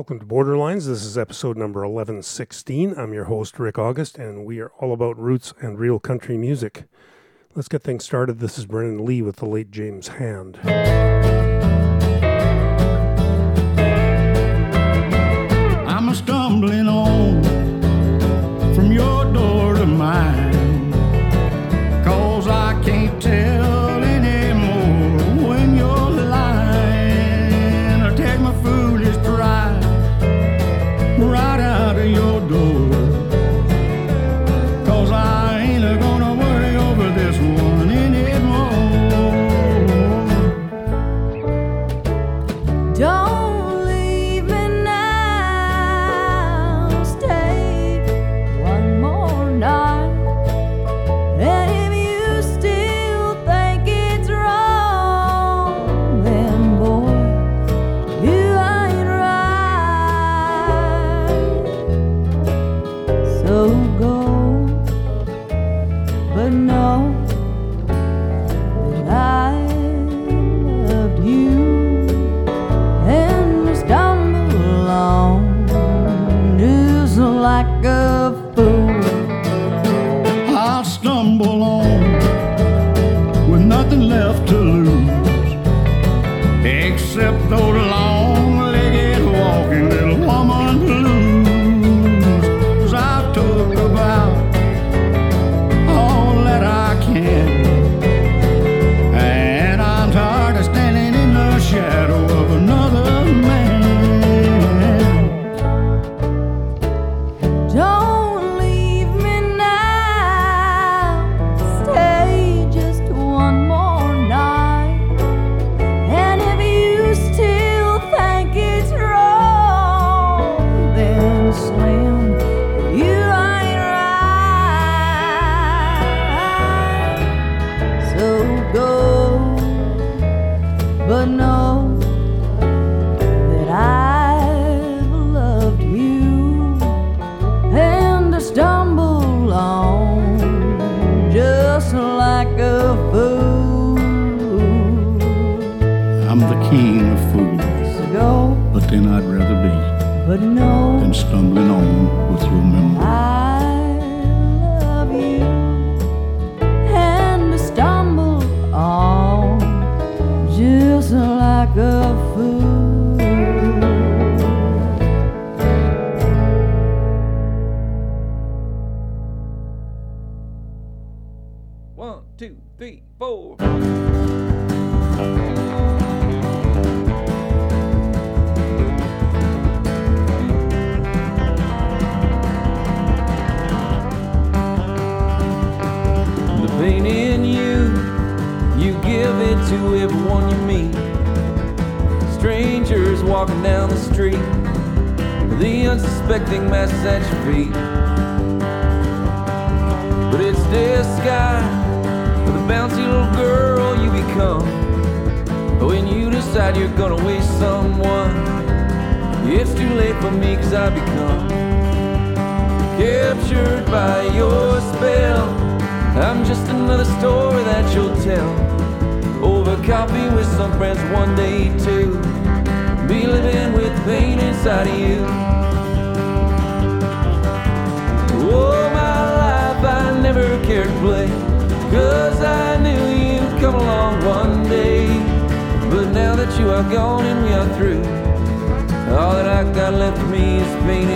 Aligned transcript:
Welcome 0.00 0.20
to 0.20 0.24
Borderlines. 0.24 0.86
This 0.86 1.04
is 1.04 1.18
episode 1.18 1.58
number 1.58 1.80
1116. 1.80 2.98
I'm 2.98 3.12
your 3.12 3.24
host, 3.24 3.58
Rick 3.58 3.78
August, 3.78 4.16
and 4.16 4.46
we 4.46 4.58
are 4.58 4.72
all 4.78 4.94
about 4.94 5.18
roots 5.18 5.52
and 5.60 5.78
real 5.78 5.98
country 5.98 6.38
music. 6.38 6.84
Let's 7.54 7.68
get 7.68 7.82
things 7.82 8.02
started. 8.02 8.38
This 8.38 8.58
is 8.58 8.64
Brennen 8.64 9.04
Leigh 9.04 9.20
with 9.20 9.36
the 9.36 9.44
late 9.44 9.70
James 9.70 10.08
Hand. 10.08 10.58
I'm 15.86 16.08
a 16.08 16.14
stumbling 16.14 16.88
on 16.88 17.44
from 18.74 18.92
your 18.92 19.30
door 19.34 19.74
to 19.74 19.84
mine. 19.84 20.49
Unsuspecting 196.50 196.70
mess 196.70 196.92
at 197.04 197.22
your 197.22 197.54
feet. 197.54 197.72
But 200.30 200.40
it's 200.40 200.62
this 200.70 201.06
disguise 201.06 202.46
for 202.46 202.52
the 202.52 202.64
bouncy 202.66 203.06
little 203.06 203.32
girl 203.34 203.96
you 204.02 204.10
become. 204.10 204.66
When 205.86 206.06
you 206.06 206.30
decide 206.30 206.76
you're 206.76 206.96
gonna 206.96 207.24
waste 207.24 207.50
someone, 207.58 208.34
it's 209.46 209.72
too 209.74 209.88
late 209.94 210.16
for 210.20 210.30
me 210.30 210.56
cause 210.56 210.74
I 210.74 210.90
become 210.90 211.48
captured 212.98 213.86
by 213.86 214.22
your 214.34 214.80
spell. 214.80 215.48
I'm 216.18 216.44
just 216.44 216.66
another 216.68 217.04
story 217.18 217.62
that 217.64 217.94
you'll 217.94 218.16
tell 218.22 218.50
over 219.42 219.76
coffee 219.86 220.34
with 220.34 220.46
some 220.56 220.72
friends 220.76 221.00
one 221.12 221.34
day 221.34 221.68
too. 221.78 222.20
Be 223.08 223.26
living 223.26 223.72
with 223.72 223.94
pain 224.04 224.38
inside 224.38 224.86
of 224.86 224.98
you. 224.98 225.69
Play. 231.00 231.28
Cause 231.90 232.40
I 232.40 232.76
knew 232.84 233.04
you'd 233.24 233.60
come 233.60 233.74
along 233.74 234.24
one 234.24 234.68
day. 234.68 235.06
But 235.90 236.12
now 236.12 236.36
that 236.36 236.58
you 236.58 236.70
are 236.70 236.84
gone 236.90 237.24
and 237.24 237.42
we 237.44 237.52
are 237.52 237.70
through, 237.76 238.04
all 239.16 239.32
that 239.32 239.48
I 239.48 239.62
got 239.72 239.94
left 239.94 240.22
me 240.30 240.58
is 240.58 240.72
pain 240.84 241.08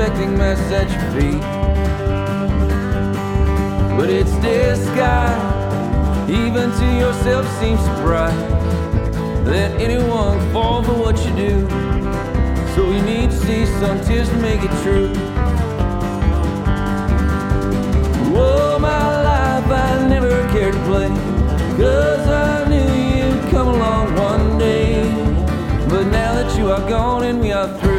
unsuspecting 0.00 0.36
mess 0.38 0.58
at 0.72 0.90
your 0.90 1.20
feet. 1.20 1.40
But 3.96 4.08
it's 4.08 4.34
disguise, 4.36 6.30
even 6.30 6.70
to 6.70 6.86
yourself 6.98 7.46
seems 7.60 7.80
surprised 7.80 8.38
that 9.46 9.78
anyone 9.80 10.38
fall 10.52 10.82
for 10.82 10.94
what 10.94 11.16
you 11.24 11.36
do. 11.36 11.68
So 12.74 12.90
you 12.90 13.02
need 13.02 13.30
to 13.30 13.36
see 13.36 13.66
some 13.66 14.00
tears 14.04 14.28
to 14.28 14.36
make 14.36 14.60
it 14.62 14.70
true. 14.82 15.08
Whoa, 18.32 18.78
my 18.78 19.22
life, 19.22 19.66
I 19.66 20.08
never 20.08 20.48
cared 20.48 20.74
play. 20.86 21.08
Cause 21.76 22.26
I 22.28 22.68
knew 22.68 22.90
you'd 23.16 23.50
come 23.50 23.68
along 23.68 24.14
one 24.14 24.58
day. 24.58 25.02
But 25.88 26.04
now 26.04 26.34
that 26.34 26.56
you 26.56 26.70
are 26.70 26.88
gone 26.88 27.24
and 27.24 27.40
we 27.40 27.52
are 27.52 27.68
through, 27.80 27.89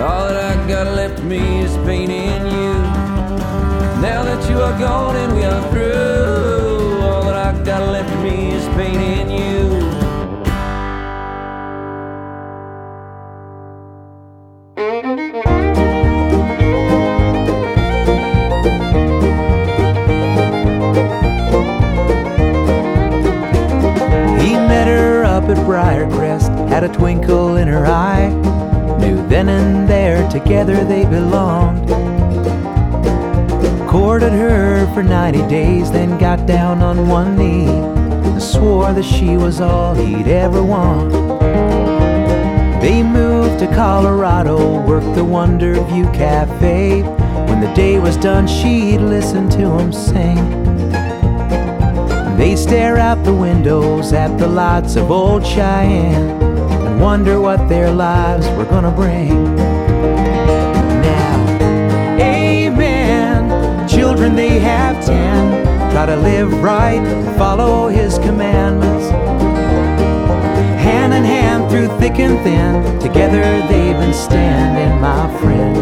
all 0.00 0.28
that 0.28 0.56
I 0.56 0.68
got 0.68 0.86
left 0.96 1.22
me 1.22 1.60
is 1.60 1.76
pain 1.78 2.10
in 2.10 2.46
you. 2.46 2.72
Now 4.00 4.22
that 4.24 4.48
you 4.50 4.58
are 4.60 4.78
gone 4.78 5.16
and 5.16 5.34
we 5.34 5.44
are 5.44 5.62
through, 5.70 7.02
all 7.02 7.24
that 7.24 7.36
I 7.36 7.64
got 7.64 7.82
left 7.92 8.14
me 8.22 8.52
is 8.52 8.66
pain 8.76 9.00
in 9.00 9.30
you. 9.30 9.51
Together 30.32 30.82
they 30.82 31.04
belonged. 31.04 31.86
Courted 33.86 34.32
her 34.32 34.90
for 34.94 35.02
90 35.02 35.46
days, 35.46 35.92
then 35.92 36.18
got 36.18 36.46
down 36.46 36.80
on 36.80 37.06
one 37.06 37.36
knee 37.36 37.68
and 37.68 38.42
swore 38.42 38.94
that 38.94 39.04
she 39.04 39.36
was 39.36 39.60
all 39.60 39.94
he'd 39.94 40.28
ever 40.28 40.62
want. 40.62 41.12
They 42.80 43.02
moved 43.02 43.58
to 43.58 43.66
Colorado, 43.74 44.80
worked 44.86 45.14
the 45.14 45.24
Wonder 45.24 45.74
View 45.84 46.06
Cafe. 46.12 47.02
When 47.02 47.60
the 47.60 47.72
day 47.74 47.98
was 47.98 48.16
done, 48.16 48.46
she'd 48.46 49.02
listen 49.02 49.50
to 49.50 49.78
him 49.78 49.92
sing. 49.92 50.38
They'd 52.38 52.56
stare 52.56 52.96
out 52.96 53.22
the 53.22 53.34
windows 53.34 54.14
at 54.14 54.38
the 54.38 54.48
lots 54.48 54.96
of 54.96 55.10
old 55.10 55.44
Cheyenne 55.44 56.40
and 56.40 57.00
wonder 57.02 57.38
what 57.38 57.68
their 57.68 57.90
lives 57.92 58.48
were 58.56 58.64
gonna 58.64 58.90
bring. 58.90 59.81
Children, 64.22 64.36
they 64.36 64.60
have 64.60 65.04
ten. 65.04 65.90
Try 65.90 66.06
to 66.06 66.14
live 66.14 66.62
right, 66.62 67.02
follow 67.36 67.88
his 67.88 68.18
commandments. 68.18 69.10
Hand 70.80 71.12
in 71.12 71.24
hand 71.24 71.68
through 71.68 71.88
thick 71.98 72.20
and 72.20 72.38
thin, 72.44 73.00
together 73.00 73.42
they've 73.66 73.96
been 73.96 74.14
standing, 74.14 75.00
my 75.00 75.26
friend, 75.40 75.76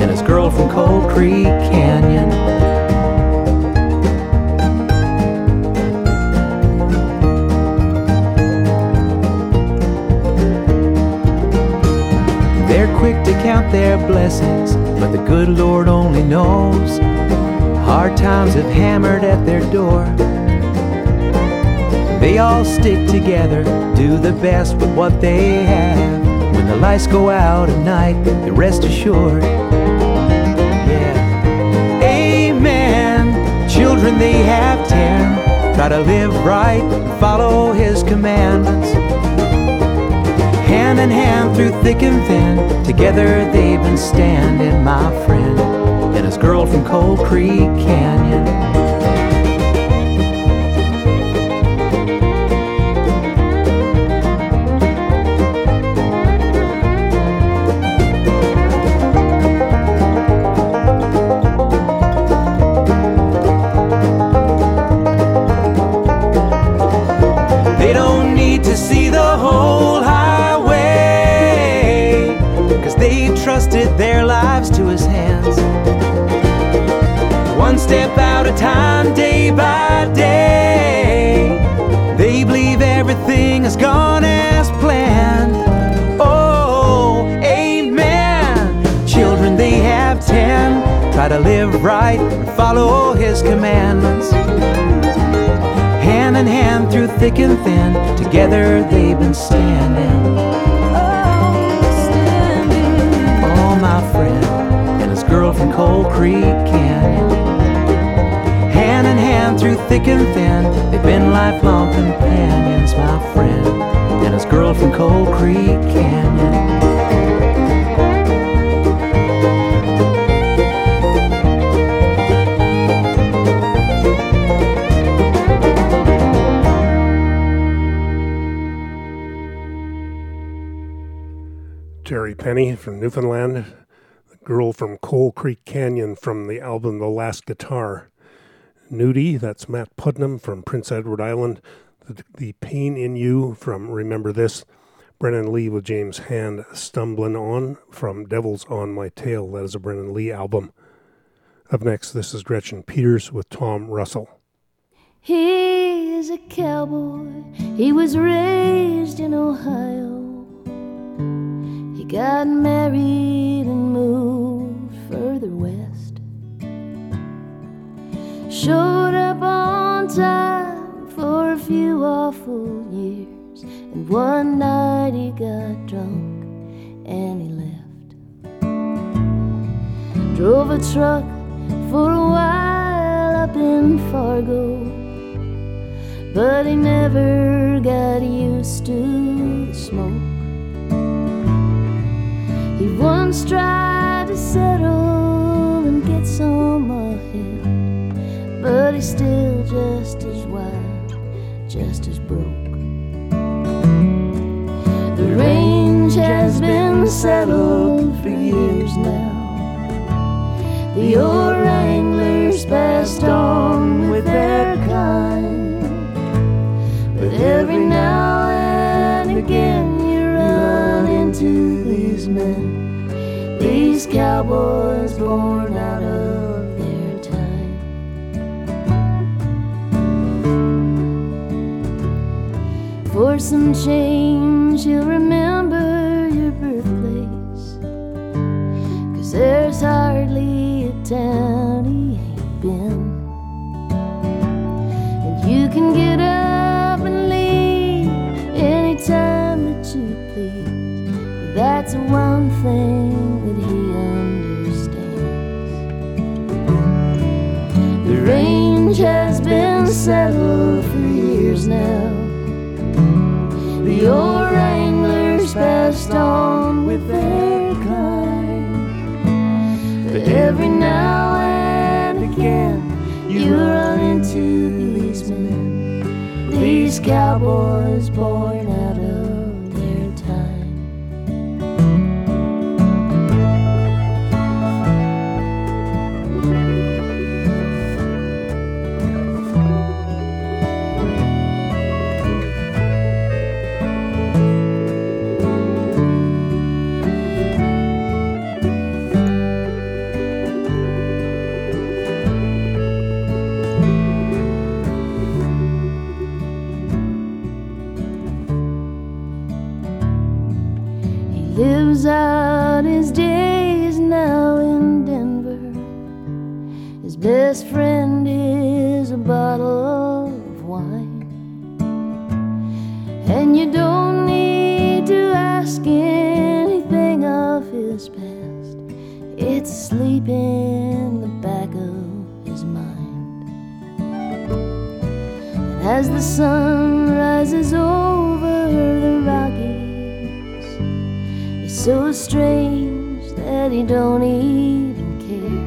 and 0.00 0.08
his 0.08 0.22
girl 0.22 0.52
from 0.52 0.70
Coal 0.70 1.00
Creek 1.10 1.46
Canyon. 1.72 2.30
They're 12.68 12.96
quick 12.98 13.24
to 13.24 13.32
count 13.42 13.72
their 13.72 13.98
blessings, 13.98 14.76
but 15.00 15.10
the 15.10 15.24
good 15.26 15.48
Lord 15.48 15.88
only 15.88 16.22
knows. 16.22 17.00
Hard 17.90 18.16
times 18.16 18.54
have 18.54 18.70
hammered 18.70 19.24
at 19.24 19.44
their 19.44 19.60
door. 19.72 20.04
They 22.20 22.38
all 22.38 22.64
stick 22.64 23.08
together, 23.08 23.64
do 23.96 24.16
the 24.16 24.32
best 24.32 24.76
with 24.76 24.94
what 24.94 25.20
they 25.20 25.64
have. 25.64 26.54
When 26.54 26.68
the 26.68 26.76
lights 26.76 27.08
go 27.08 27.30
out 27.30 27.68
at 27.68 27.84
night, 27.84 28.22
they 28.22 28.52
rest 28.52 28.84
assured. 28.84 29.42
Yeah. 30.92 32.00
Amen. 32.04 33.68
Children, 33.68 34.18
they 34.18 34.44
have 34.44 34.88
ten. 34.88 35.74
Try 35.74 35.88
to 35.88 35.98
live 35.98 36.32
right 36.44 36.82
follow 37.18 37.72
his 37.72 38.02
commandments 38.04 38.92
hand 40.70 41.00
in 41.00 41.10
hand 41.10 41.54
through 41.56 41.70
thick 41.82 42.02
and 42.02 42.24
thin. 42.28 42.84
Together 42.84 43.44
they've 43.50 43.82
been 43.82 43.98
standing, 43.98 44.84
my 44.84 45.10
friend, 45.26 45.79
girl 46.40 46.64
from 46.64 46.82
Coal 46.86 47.18
Creek 47.18 47.68
Canyon. 47.84 48.79
Right 92.10 92.18
and 92.18 92.56
follow 92.56 93.12
his 93.12 93.40
commandments 93.40 94.32
hand 96.02 96.36
in 96.36 96.44
hand 96.44 96.90
through 96.90 97.06
thick 97.06 97.38
and 97.38 97.56
thin. 97.62 97.92
Together 98.16 98.82
they've 98.90 99.16
been 99.16 99.32
standing. 99.32 100.36
Oh, 103.44 103.78
my 103.80 104.00
friend 104.10 104.44
and 105.00 105.08
his 105.08 105.22
girl 105.22 105.52
from 105.52 105.72
Coal 105.72 106.04
Creek 106.10 106.56
Canyon. 106.72 107.30
Hand 108.72 109.06
in 109.06 109.16
hand 109.16 109.60
through 109.60 109.76
thick 109.88 110.08
and 110.08 110.26
thin. 110.34 110.90
They've 110.90 111.00
been 111.04 111.30
lifelong 111.30 111.92
companions, 111.92 112.92
my 112.94 113.20
friend 113.32 113.68
and 114.24 114.34
his 114.34 114.46
girl 114.46 114.74
from 114.74 114.90
Coal 114.92 115.26
Creek 115.36 115.80
Canyon. 115.94 116.59
Penney 132.40 132.74
from 132.74 132.98
Newfoundland, 132.98 133.66
the 134.30 134.36
girl 134.44 134.72
from 134.72 134.96
Coal 134.96 135.30
Creek 135.30 135.62
Canyon 135.66 136.16
from 136.16 136.48
the 136.48 136.58
album 136.58 136.98
The 136.98 137.06
Last 137.06 137.44
Guitar. 137.44 138.08
Nudie, 138.90 139.38
that's 139.38 139.68
Matt 139.68 139.94
Putnam 139.96 140.38
from 140.38 140.62
Prince 140.62 140.90
Edward 140.90 141.20
Island. 141.20 141.60
The, 142.06 142.24
the 142.38 142.52
Pain 142.54 142.96
in 142.96 143.14
You 143.14 143.54
from 143.56 143.90
Remember 143.90 144.32
This. 144.32 144.64
Brennen 145.18 145.52
Leigh 145.52 145.68
with 145.68 145.84
James 145.84 146.16
Hand, 146.16 146.64
Stumbling 146.72 147.36
On 147.36 147.76
from 147.90 148.24
Devils 148.24 148.64
on 148.70 148.94
My 148.94 149.10
Tail. 149.10 149.46
That 149.50 149.64
is 149.64 149.74
a 149.74 149.78
Brennen 149.78 150.14
Leigh 150.14 150.32
album. 150.32 150.72
Up 151.70 151.82
next, 151.82 152.12
this 152.12 152.32
is 152.32 152.42
Gretchen 152.42 152.82
Peters 152.82 153.30
with 153.30 153.50
Tom 153.50 153.88
Russell. 153.88 154.30
He 155.20 156.14
is 156.16 156.30
a 156.30 156.38
cowboy. 156.38 157.42
He 157.76 157.92
was 157.92 158.16
raised 158.16 159.20
in 159.20 159.34
Ohio. 159.34 160.20
Got 162.10 162.48
married 162.48 163.66
and 163.68 163.92
moved 163.92 164.92
further 165.08 165.46
west. 165.46 166.18
Showed 168.52 169.14
up 169.14 169.40
on 169.40 170.08
time 170.08 171.06
for 171.10 171.52
a 171.52 171.56
few 171.56 172.04
awful 172.04 172.84
years. 172.90 173.62
And 173.62 174.08
one 174.08 174.58
night 174.58 175.14
he 175.14 175.30
got 175.30 175.86
drunk 175.86 176.42
and 177.06 177.40
he 177.40 177.50
left. 177.62 178.10
Drove 180.36 180.70
a 180.70 180.80
truck 180.92 181.22
for 181.92 182.10
a 182.10 182.26
while 182.34 183.36
up 183.36 183.54
in 183.54 184.00
Fargo. 184.10 184.82
But 186.34 186.66
he 186.66 186.74
never 186.74 187.78
got 187.78 188.20
used 188.20 188.84
to 188.86 189.66
the 189.66 189.74
smoke. 189.74 190.29
He 192.80 192.88
once 192.92 193.44
tried 193.44 194.28
to 194.28 194.36
settle 194.38 195.84
and 195.86 196.02
get 196.02 196.26
some 196.26 196.90
ahead, 196.90 198.62
but 198.62 198.94
he's 198.94 199.10
still 199.10 199.62
just 199.64 200.24
as 200.24 200.46
wild, 200.46 201.18
just 201.68 202.06
as 202.06 202.18
broke. 202.18 202.40
The 205.18 205.36
range 205.36 206.14
has 206.14 206.58
been 206.62 207.06
settled 207.06 208.18
for 208.22 208.30
years 208.30 208.96
now. 208.96 210.94
The 210.96 211.16
old 211.16 211.58
wranglers 211.58 212.64
passed 212.64 213.24
on 213.24 214.08
with 214.08 214.24
their 214.24 214.76
kind, 214.86 215.82
but 217.18 217.34
every 217.34 217.76
now 217.76 218.48
and 218.48 219.36
again 219.36 219.89
men, 221.42 223.08
these 223.58 224.06
cowboys 224.06 225.14
born 225.14 225.76
out 225.76 226.02
of 226.02 226.78
their 226.78 227.18
time. 227.22 227.78
For 233.12 233.38
some 233.38 233.72
change, 233.72 234.84
you'll 234.84 235.06
remember 235.06 236.28
your 236.28 236.52
birthplace. 236.52 237.78
Cause 239.16 239.32
there's 239.32 239.80
hardly 239.80 240.88
a 240.88 241.04
town 241.04 241.59
that's 251.80 251.94
one 251.94 252.50
thing 252.62 253.10
that 253.46 253.56
he 253.66 253.78
understands. 254.12 254.98
The 258.06 258.16
range 258.20 258.98
has 258.98 259.40
been 259.40 259.86
settled 259.86 260.84
for 260.84 260.98
years 260.98 261.66
now. 261.66 262.10
The 263.82 264.06
old 264.08 264.52
wranglers 264.52 265.54
passed 265.54 266.10
on 266.10 266.84
with 266.84 267.08
their 267.08 267.72
kind. 267.72 269.32
But 270.12 270.28
every 270.28 270.68
now 270.68 271.36
and 271.36 272.30
again, 272.30 272.82
you 273.26 273.54
run 273.56 274.00
into 274.00 275.00
these 275.00 275.30
men, 275.30 276.50
these 276.50 277.00
cowboys 277.00 278.10
born 278.10 278.39
asleep 330.20 330.28
in 330.28 331.20
the 331.20 331.28
back 331.46 331.68
of 331.74 332.46
his 332.46 332.64
mind. 332.64 333.48
And 335.54 335.82
as 335.82 336.08
the 336.08 336.20
sun 336.20 337.16
rises 337.16 337.72
over 337.72 338.70
the 339.00 339.20
Rockies, 339.24 340.66
it's 341.64 341.84
so 341.84 342.12
strange 342.12 343.32
that 343.36 343.72
he 343.72 343.82
don't 343.82 344.22
even 344.22 345.18
care. 345.28 345.66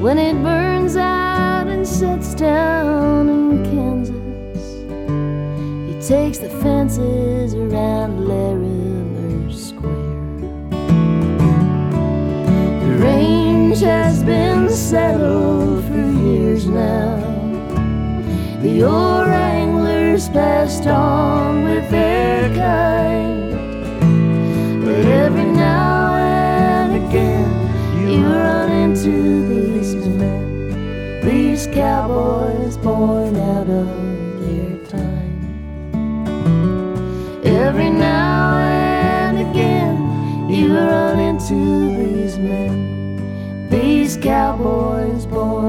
When 0.00 0.18
it 0.18 0.34
burns 0.42 0.96
out 0.96 1.66
and 1.68 1.86
sets 1.86 2.34
down 2.34 3.28
in 3.28 3.64
Kansas, 3.64 4.16
he 5.88 5.94
takes 6.06 6.38
the 6.38 6.50
fences 6.62 7.54
around 7.54 8.15
settled 14.90 15.84
for 15.86 16.12
years 16.22 16.68
now. 16.68 17.16
The 18.62 18.84
old 18.84 19.26
wranglers 19.26 20.28
passed 20.28 20.86
on 20.86 21.64
with 21.64 21.90
their 21.90 22.54
kind. 22.54 23.50
But 24.84 25.04
every 25.24 25.44
now 25.44 26.14
and 26.14 27.04
again, 27.04 27.50
you 27.98 28.26
run 28.26 28.70
into 28.70 29.48
these 29.48 29.96
men, 30.06 31.20
these 31.20 31.66
cowboys 31.66 32.76
born 32.76 33.34
out 33.34 33.68
of 33.68 33.88
their 34.40 34.78
time. 34.86 35.40
Every 37.44 37.90
now 37.90 38.58
and 38.58 39.50
again, 39.50 40.48
you 40.48 40.76
run 40.76 41.18
into 41.18 41.75
cowboys 44.22 45.26
born 45.26 45.65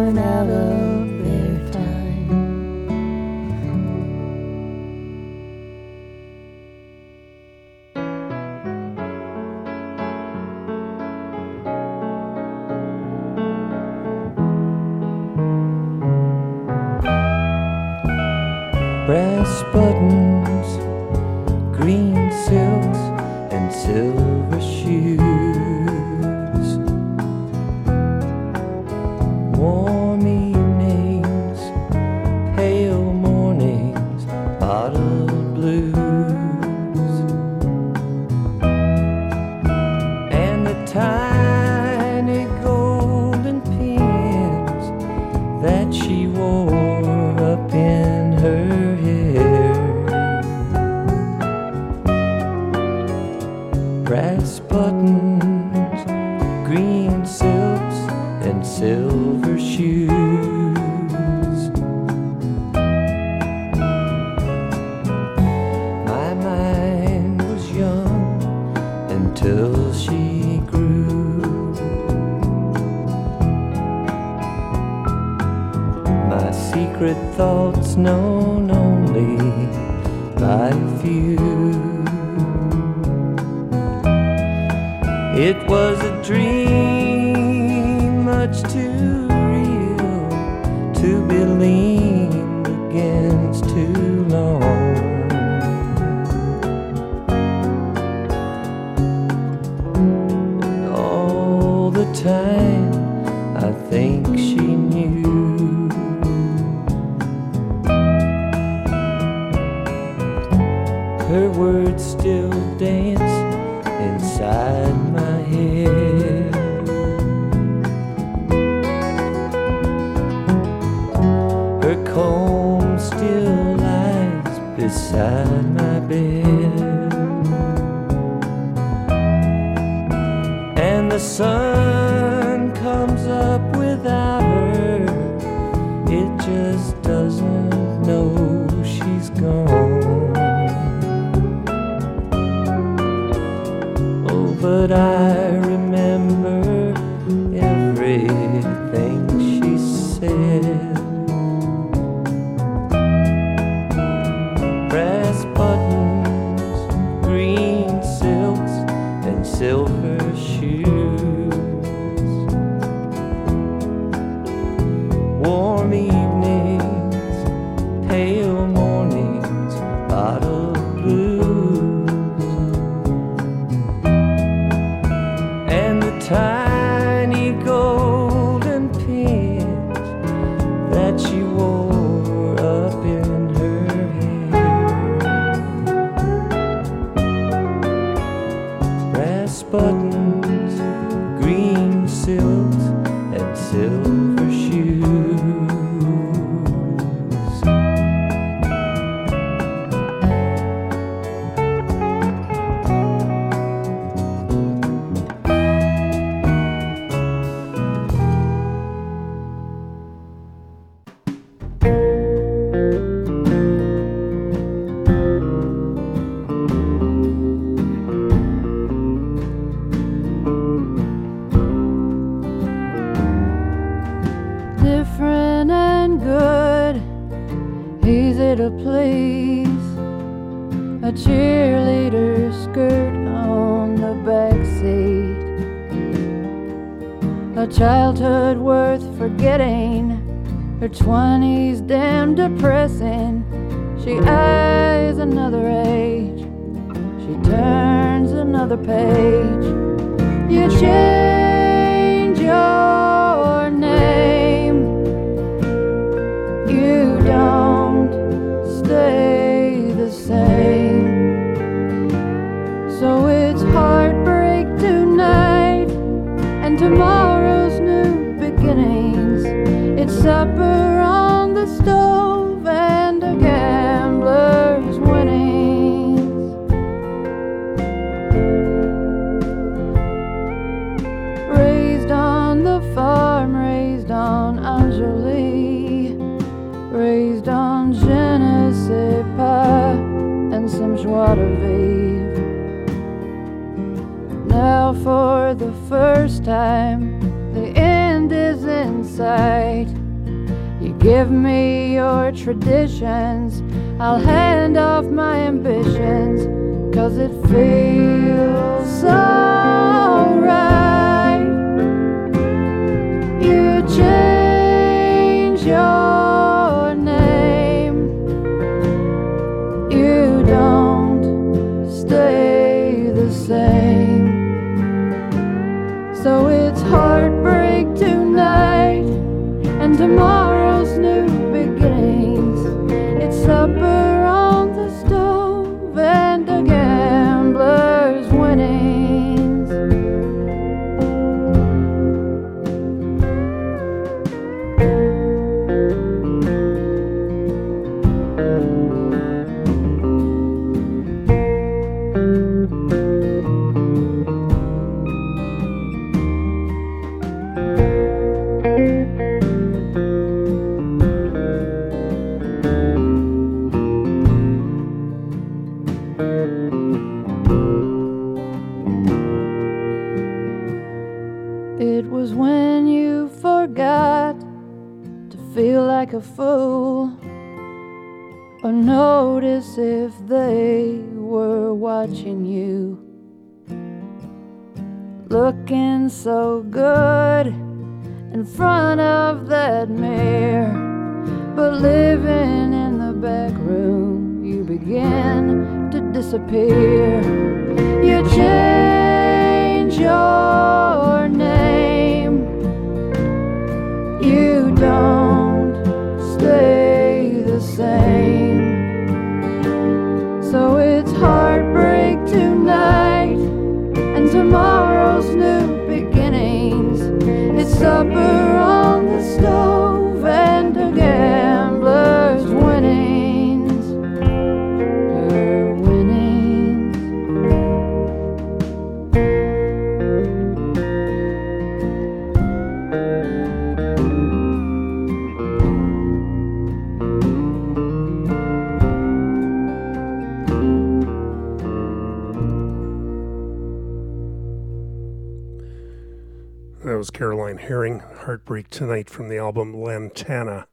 Heartbreak 448.27 448.69
Tonight 448.69 449.09
from 449.09 449.29
the 449.29 449.37
album 449.37 449.73
Lantana. 449.73 450.67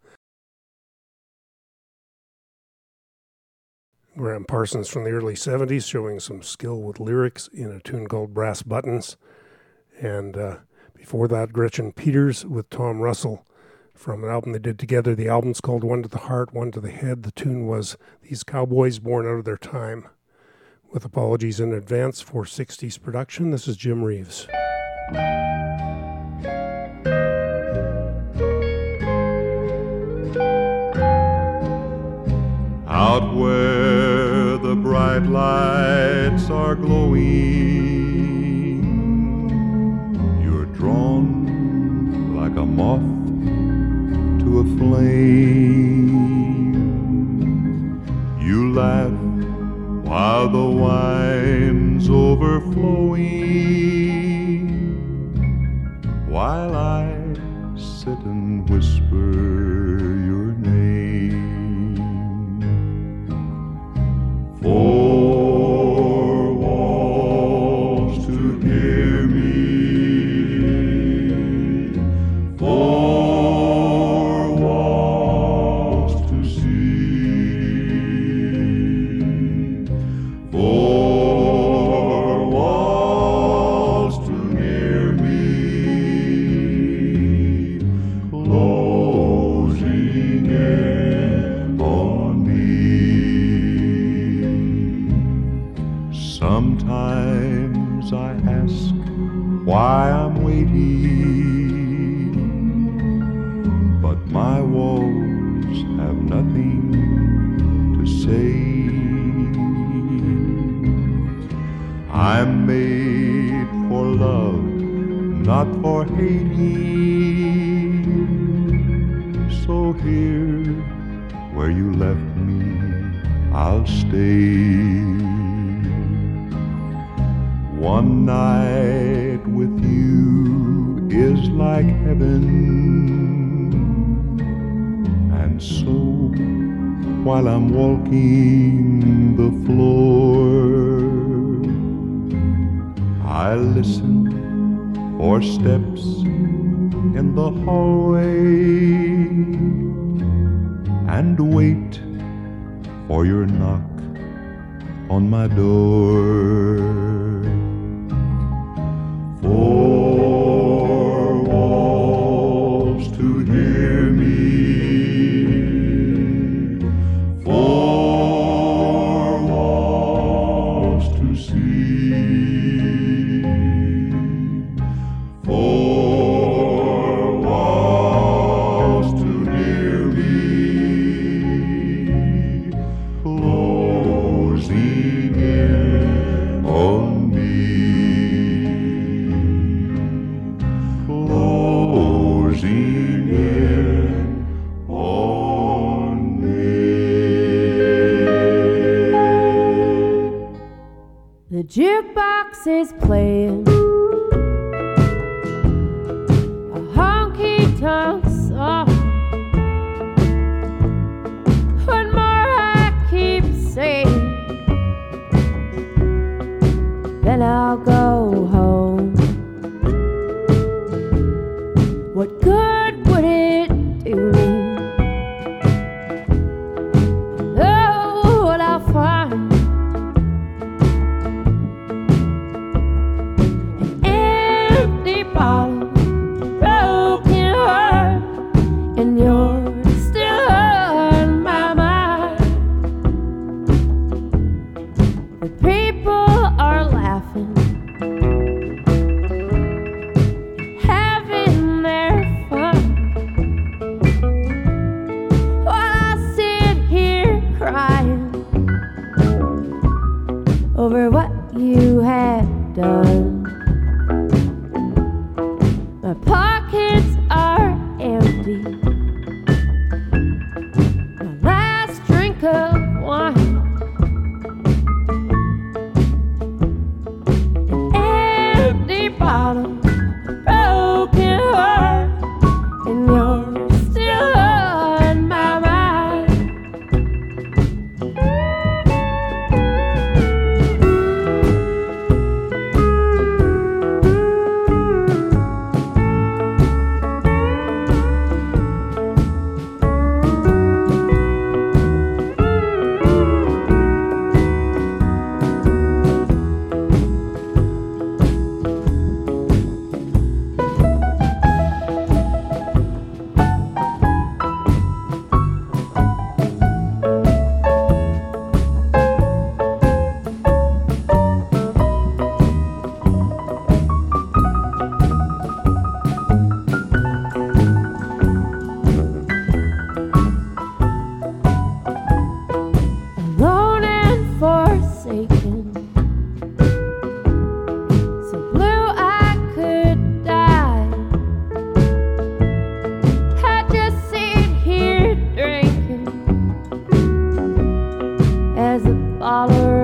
Gram 4.17 4.45
Parsons 4.45 4.89
from 4.89 5.05
the 5.05 5.11
early 5.11 5.35
70s 5.35 5.89
showing 5.89 6.19
some 6.19 6.43
skill 6.43 6.83
with 6.83 6.99
lyrics 6.99 7.47
in 7.53 7.71
a 7.71 7.79
tune 7.79 8.09
called 8.09 8.35
Brass 8.35 8.65
Buttons. 8.65 9.17
And 10.01 10.37
uh, 10.37 10.57
before 10.97 11.29
that, 11.29 11.53
Gretchen 11.53 11.93
Peters 11.93 12.45
with 12.45 12.71
Tom 12.71 12.99
Russell 12.99 13.47
from 13.95 14.25
an 14.25 14.31
album 14.31 14.51
they 14.51 14.59
did 14.59 14.77
together. 14.77 15.15
The 15.15 15.29
album's 15.29 15.61
called 15.61 15.85
One 15.85 16.03
to 16.03 16.09
the 16.09 16.19
Heart, 16.19 16.53
One 16.53 16.73
to 16.73 16.81
the 16.81 16.91
Head. 16.91 17.23
The 17.23 17.31
tune 17.31 17.69
was 17.69 17.97
These 18.23 18.43
Cowboys 18.43 18.99
Born 18.99 19.27
Out 19.29 19.39
of 19.39 19.45
Their 19.45 19.59
Time. 19.59 20.09
With 20.91 21.05
apologies 21.05 21.61
in 21.61 21.73
advance 21.73 22.21
for 22.21 22.43
60s 22.43 23.01
production, 23.01 23.53
this 23.53 23.69
is 23.69 23.77
Jim 23.77 24.03
Reeves. 24.03 24.49
Out 32.95 33.35
where 33.35 34.57
the 34.57 34.77
bright 34.77 35.25
lights 35.25 36.49
are 36.49 36.77
glowing, 36.77 37.25
you're 40.41 40.67
drawn 40.67 42.37
like 42.37 42.55
a 42.57 42.65
moth 42.65 43.01
to 44.43 44.61
a 44.61 44.65
flame. 44.79 45.11
You 48.41 48.73
laugh 48.73 49.11
while 50.07 50.49
the 50.49 50.65
wine's 50.65 52.09
overflowing, 52.09 53.35
while 56.29 56.77
I 56.77 57.13
sit 57.77 58.19
and 58.21 58.71
whisper 58.71 59.84
while 137.35 137.49
I'm 137.49 137.69
walking 137.75 139.35
the 139.35 139.51
floor, 139.65 141.01
I 143.27 143.57
listen 143.57 144.15
for 145.19 145.43
steps 145.43 146.05
in 147.19 147.35
the 147.35 147.51
hallway 147.65 148.37
and 151.17 151.35
wait 151.53 152.01
for 153.09 153.27
your 153.27 153.47
knock 153.47 153.91
on 155.11 155.29
my 155.29 155.49
door. 155.49 156.79
Four 159.43 160.04
is 202.67 202.93
playing 202.95 203.64
follow 349.25 349.84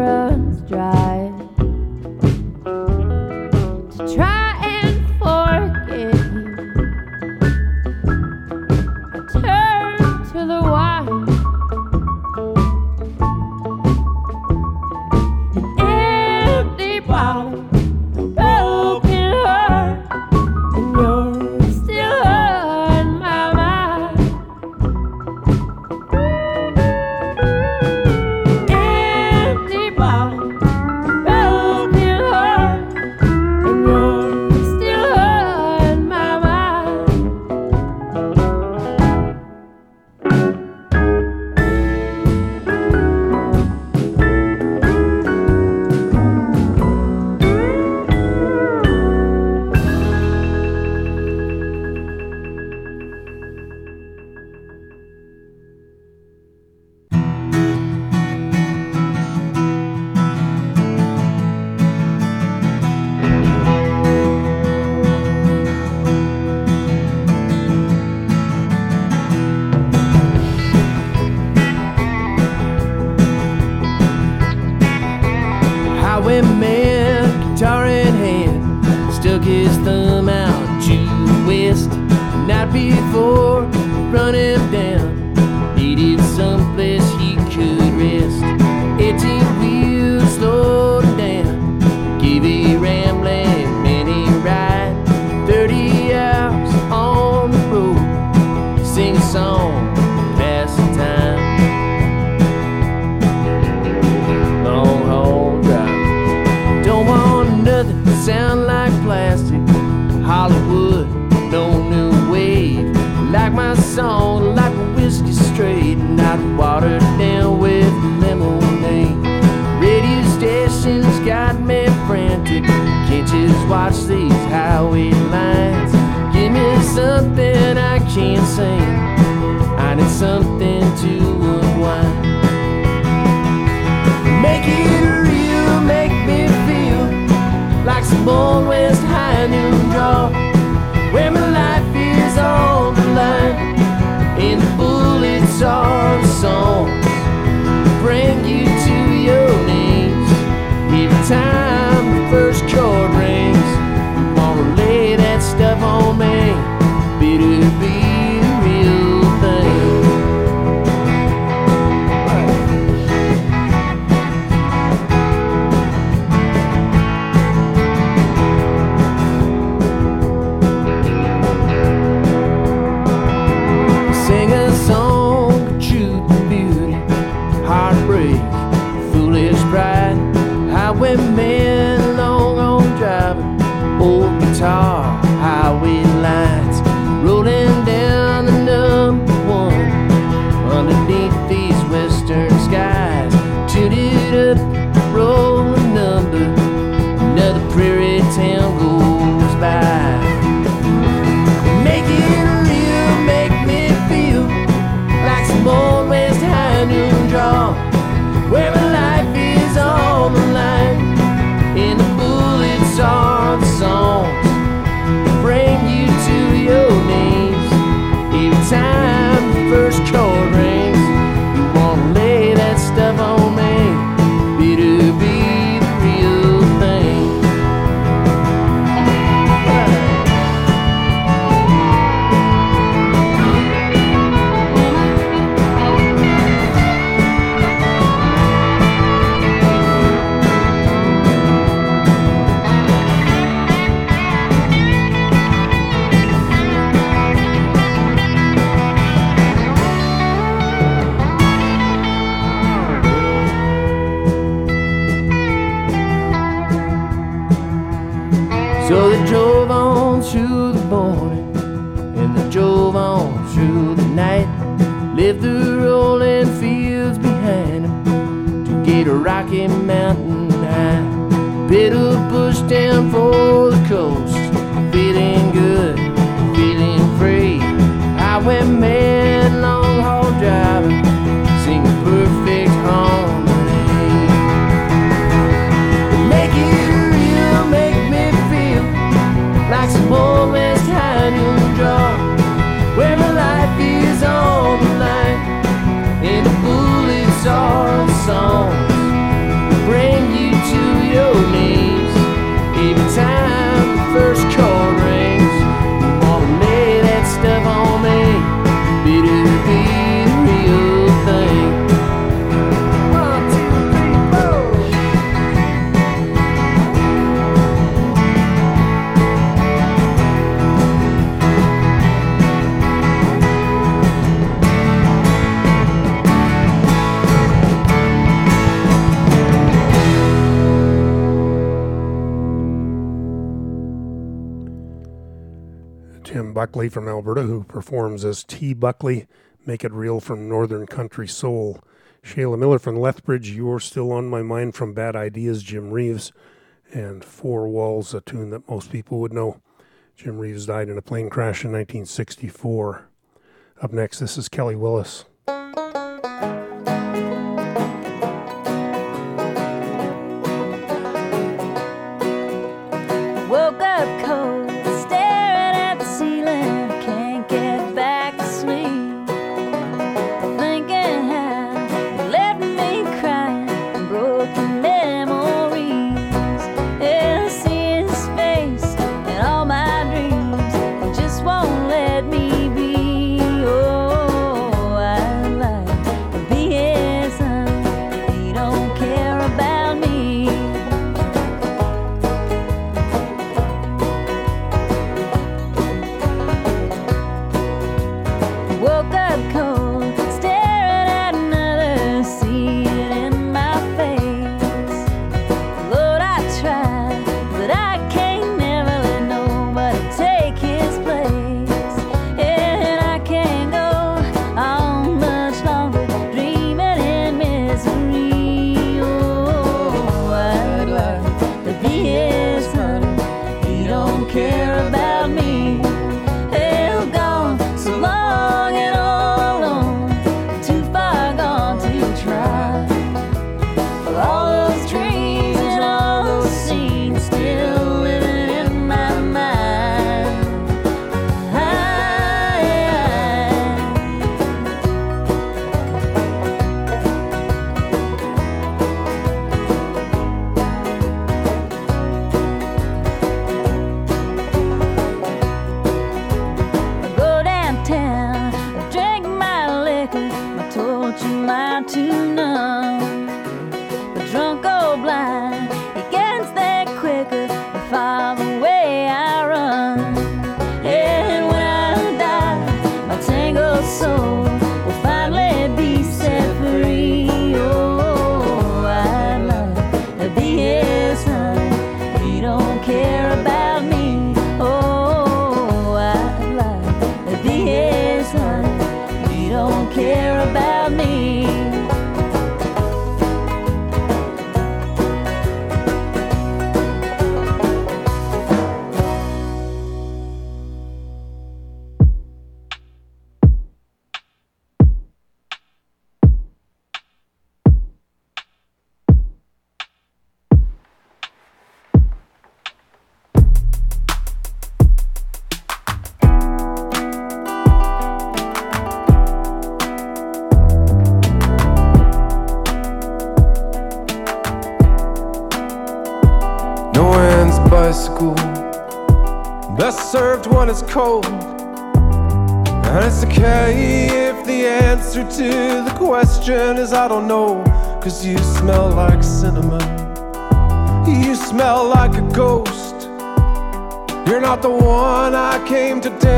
Performs 337.91 338.25
as 338.25 338.45
T. 338.45 338.73
Buckley, 338.73 339.27
Make 339.67 339.83
It 339.83 339.91
Real 339.91 340.21
from 340.21 340.49
Northern 340.49 340.87
Country 340.87 341.27
Soul. 341.27 341.81
Shaela 342.23 342.57
Miller 342.57 342.79
from 342.79 343.01
Lethbridge, 343.01 343.51
You're 343.51 343.81
Still 343.81 344.13
on 344.13 344.31
My 344.31 344.43
Mind 344.43 344.77
from 344.77 344.95
Bad 344.95 345.17
Ideas, 345.17 345.65
Jim 345.65 345.91
Reeves. 345.91 346.31
And 346.93 347.25
Four 347.25 347.67
Walls, 347.67 348.15
a 348.15 348.21
tune 348.21 348.51
that 348.51 348.71
most 348.71 348.93
people 348.93 349.19
would 349.19 349.33
know. 349.33 349.61
Jim 350.15 350.39
Reeves 350.39 350.67
died 350.67 350.89
in 350.89 350.99
a 350.99 351.03
plane 351.03 351.29
crash 351.31 351.65
in 351.65 351.73
1964. 351.73 353.09
Up 353.83 353.93
next, 353.93 354.21
this 354.21 354.39
is 354.39 354.49
Kelly 354.49 354.77
Willis. 354.77 355.25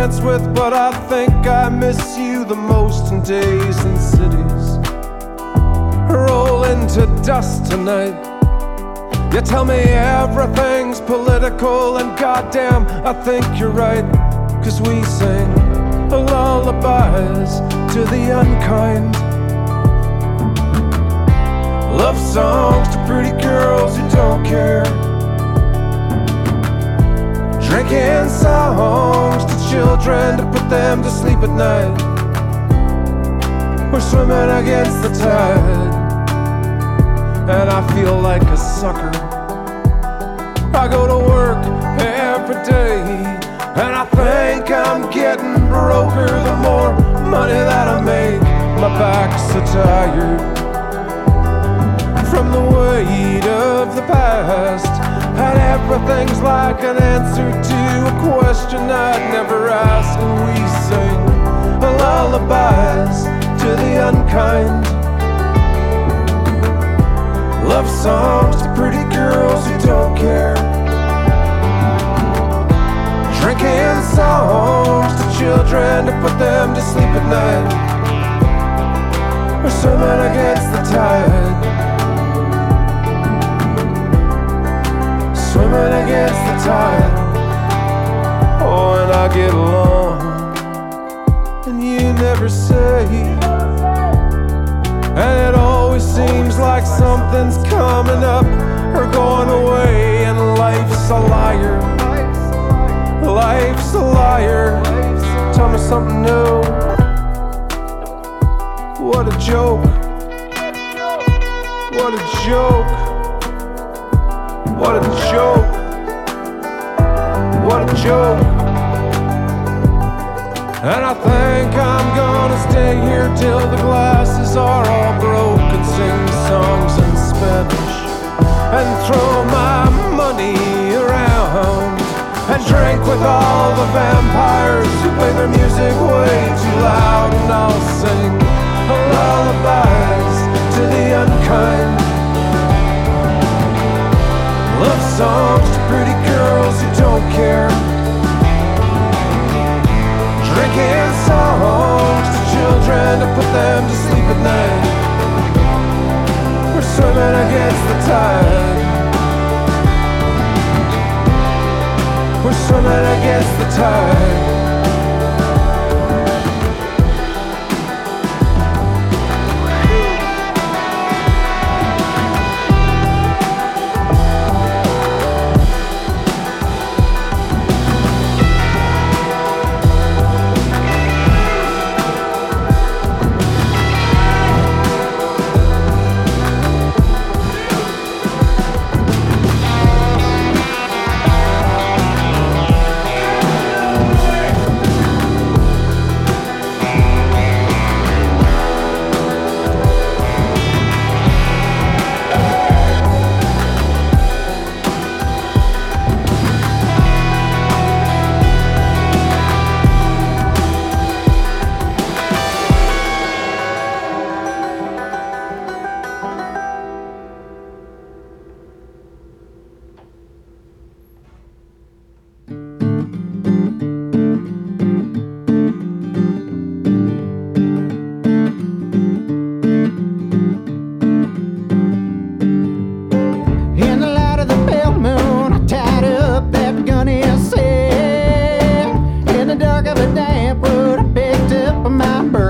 Dance 0.03 0.21
with, 0.21 0.53
but 0.53 0.73
I 0.73 0.91
think 1.09 1.33
I 1.47 1.69
miss 1.69 2.19
you 2.19 2.45
the 2.45 2.57
most 2.57 3.13
in 3.13 3.23
days 3.23 3.79
and 3.85 3.99
cities. 4.01 4.67
Roll 6.11 6.65
into 6.65 7.07
dust 7.25 7.71
tonight. 7.71 8.17
You 9.33 9.41
tell 9.43 9.65
me 9.65 9.77
everything's 9.77 11.01
political, 11.01 11.99
and 11.99 12.19
goddamn, 12.19 12.85
I 13.07 13.13
think 13.13 13.45
you're 13.61 13.77
right. 13.87 14.05
Cause 14.65 14.81
we 14.81 15.05
sing 15.05 15.49
lullabies 16.11 17.53
to 17.95 18.01
the 18.13 18.23
unkind. 18.41 19.15
Love 21.97 22.19
songs 22.19 22.89
to 22.89 22.99
pretty 23.07 23.31
girls 23.41 23.97
who 23.97 24.09
don't 24.11 24.45
care. 24.45 24.83
Drinking 27.69 28.29
songs 28.29 29.45
to 29.45 29.62
children 29.73 30.37
to 30.37 30.45
put 30.53 30.69
them 30.69 31.03
to 31.03 31.11
sleep 31.11 31.39
at 31.39 31.49
night. 31.49 31.97
We're 33.91 34.01
swimming 34.01 34.51
against 34.61 35.01
the 35.01 35.09
tide 35.09 35.93
and 37.49 37.71
I 37.71 37.81
feel 37.95 38.21
like 38.21 38.43
a 38.43 38.57
sucker. 38.57 39.11
I 40.77 40.89
go 40.89 41.07
to 41.07 41.19
work 41.27 41.65
every 42.01 42.61
day, 42.65 43.01
and 43.83 43.93
I 44.03 44.05
think 44.21 44.71
I'm 44.71 45.11
getting 45.11 45.55
broker 45.69 46.27
the 46.27 46.57
more 46.67 46.93
money 47.31 47.61
that 47.71 47.89
I 47.89 47.99
make. 48.01 48.43
My 48.81 48.91
back's 48.99 49.43
so 49.53 49.61
tired 49.73 50.62
from 52.33 52.51
the 52.51 52.65
weight 52.77 53.45
of 53.45 53.95
the 53.95 54.01
past, 54.09 54.89
and 55.37 55.59
everything's 55.77 56.41
like 56.41 56.81
an 56.83 56.97
answer 56.97 57.51
to 57.53 57.81
a 58.09 58.15
question 58.25 58.81
I'd 58.89 59.31
never 59.37 59.69
ask. 59.69 60.19
And 60.19 60.35
we 60.49 60.57
sing 60.89 61.21
lullabies 62.01 63.19
to 63.61 63.69
the 63.83 63.93
unkind. 64.09 64.83
Love 67.69 67.89
songs 68.05 68.57
to 68.63 68.69
pretty 68.75 69.05
girls 69.15 69.67
who 69.67 69.77
don't 69.87 70.17
care. 70.17 70.57
Drinking 73.43 74.01
songs 74.17 75.13
to 75.21 75.27
children 75.39 76.07
to 76.07 76.13
put 76.23 76.35
them 76.39 76.75
to 76.75 76.81
sleep 76.81 77.13
at 77.21 77.27
night. 77.29 77.69
We're 79.63 79.77
swimming 79.83 80.23
against 80.31 80.73
the 80.73 80.83
tide. 80.97 81.72
Swimming 85.53 85.93
against 86.05 86.41
the 86.47 86.57
tide. 86.65 87.13
Oh, 88.63 88.95
and 89.03 89.13
I 89.13 89.29
get 89.35 89.53
along, 89.53 90.57
and 91.67 91.85
you 91.85 92.15
never 92.15 92.49
say. 92.49 93.05
And 95.15 95.49
it 95.49 95.55
always 95.55 96.03
seems 96.03 96.59
like 96.59 96.87
something's 96.87 97.59
coming 97.69 98.25
up 98.25 98.47
or 98.97 99.07
going 99.13 99.51
away, 99.51 100.25
and 100.25 100.39
life's 100.59 101.11
a 101.11 101.21
liar. 101.21 101.79
Life's 103.23 103.93
a 103.93 104.01
liar. 104.01 104.83
Tell 105.53 105.69
me 105.69 105.79
something 105.79 106.23
new. 106.23 106.63
What 109.05 109.29
a 109.29 109.39
joke. 109.39 109.85
What 111.93 112.15
a 112.15 112.47
joke. 112.47 113.02
What 114.81 114.97
a 114.97 115.03
joke. 115.31 115.73
What 117.65 117.83
a 117.89 117.95
joke. 118.03 118.43
And 120.83 121.05
I 121.05 121.15
think 121.15 121.71
I'm 121.77 122.09
gonna 122.17 122.59
stay 122.71 123.01
here 123.07 123.29
till 123.37 123.61
the 123.71 123.77
glasses 123.77 124.57
are 124.57 124.85
all 124.89 125.21
broken, 125.21 125.85
sing 125.85 126.27
songs 126.49 126.93
in 126.99 127.13
Spanish, 127.31 127.97
and 128.79 128.89
throw 129.07 129.45
my 129.47 129.89
money 130.17 130.57
around, 130.95 132.01
and 132.51 132.61
drink 132.67 133.01
with 133.07 133.23
all 133.23 133.71
the 133.77 133.87
vampires 133.93 134.93
who 135.03 135.11
play 135.17 135.33
their 135.39 135.49
music 135.49 135.95
way 136.11 136.39
too 136.63 136.79
loud, 136.81 137.31
and 137.33 137.53
I'll 137.53 137.81
sing 138.01 138.33
lullabies 139.15 140.39
to 140.75 140.83
the 140.95 141.05
unkind. 141.23 141.92
Love 144.83 145.05
songs 145.17 145.69
to 145.75 145.81
pretty 145.87 146.17
girls 146.27 146.75
who 146.83 146.89
don't 146.99 147.23
care. 147.31 147.71
Drinking 150.51 151.11
songs 151.31 152.27
to 152.35 152.41
children 152.51 153.11
to 153.23 153.27
put 153.37 153.49
them 153.55 153.81
to 153.89 153.95
sleep 154.05 154.27
at 154.35 154.41
night. 154.43 154.83
We're 156.75 156.89
swimming 156.95 157.37
against 157.47 157.83
the 157.91 157.97
tide. 158.11 158.79
We're 162.45 162.61
swimming 162.67 163.07
against 163.17 163.53
the 163.61 163.67
tide. 163.77 164.52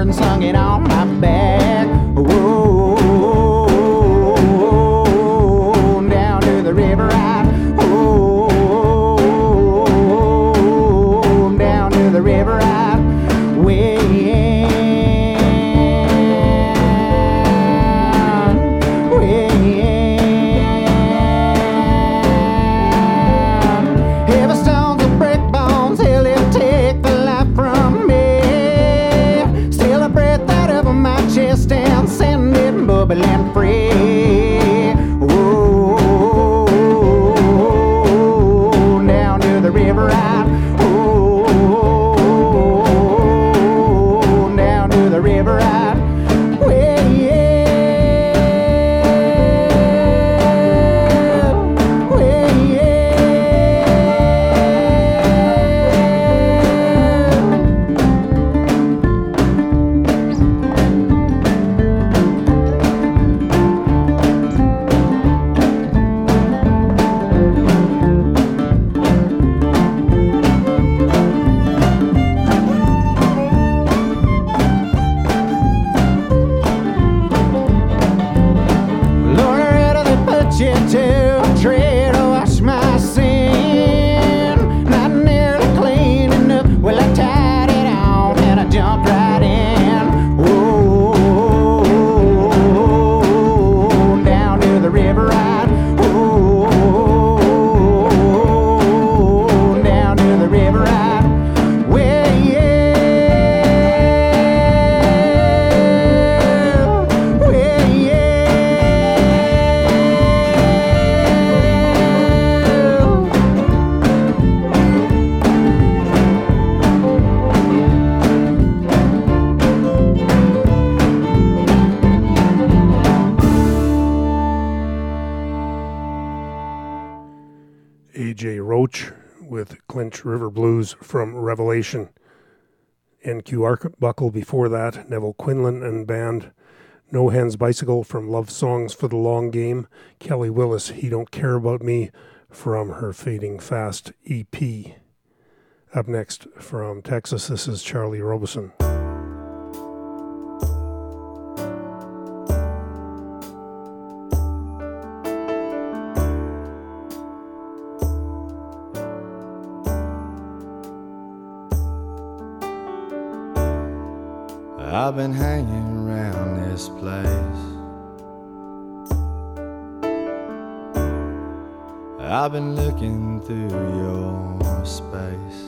And 0.02 0.14
slung 0.14 0.42
it 0.42 0.56
on 0.56 0.82
my 0.82 1.04
back. 1.20 1.51
Revelation. 131.52 132.08
N.Q. 133.22 133.62
Arbuckle 133.62 134.30
before 134.30 134.70
that, 134.70 135.10
Neville 135.10 135.34
Quinlan 135.34 135.82
and 135.82 136.06
band. 136.06 136.50
No 137.10 137.28
Hands 137.28 137.54
Bicycle 137.56 138.04
from 138.04 138.30
Love 138.30 138.48
Songs 138.48 138.94
for 138.94 139.06
the 139.06 139.18
Long 139.18 139.50
Game. 139.50 139.86
Kelly 140.18 140.48
Willis, 140.48 140.88
He 140.88 141.10
Don't 141.10 141.30
Care 141.30 141.56
About 141.56 141.82
Me 141.82 142.10
from 142.48 142.88
her 142.88 143.12
Fading 143.12 143.58
Fast 143.58 144.12
EP. 144.26 144.96
Up 145.92 146.08
next 146.08 146.46
from 146.58 147.02
Texas, 147.02 147.48
this 147.48 147.68
is 147.68 147.82
Charlie 147.82 148.22
Robison. 148.22 148.72
I've 165.12 165.18
been 165.18 165.34
hanging 165.34 166.08
around 166.08 166.70
this 166.70 166.88
place. 166.88 167.60
I've 172.18 172.50
been 172.50 172.74
looking 172.74 173.42
through 173.42 173.68
your 173.68 174.86
space. 174.86 175.60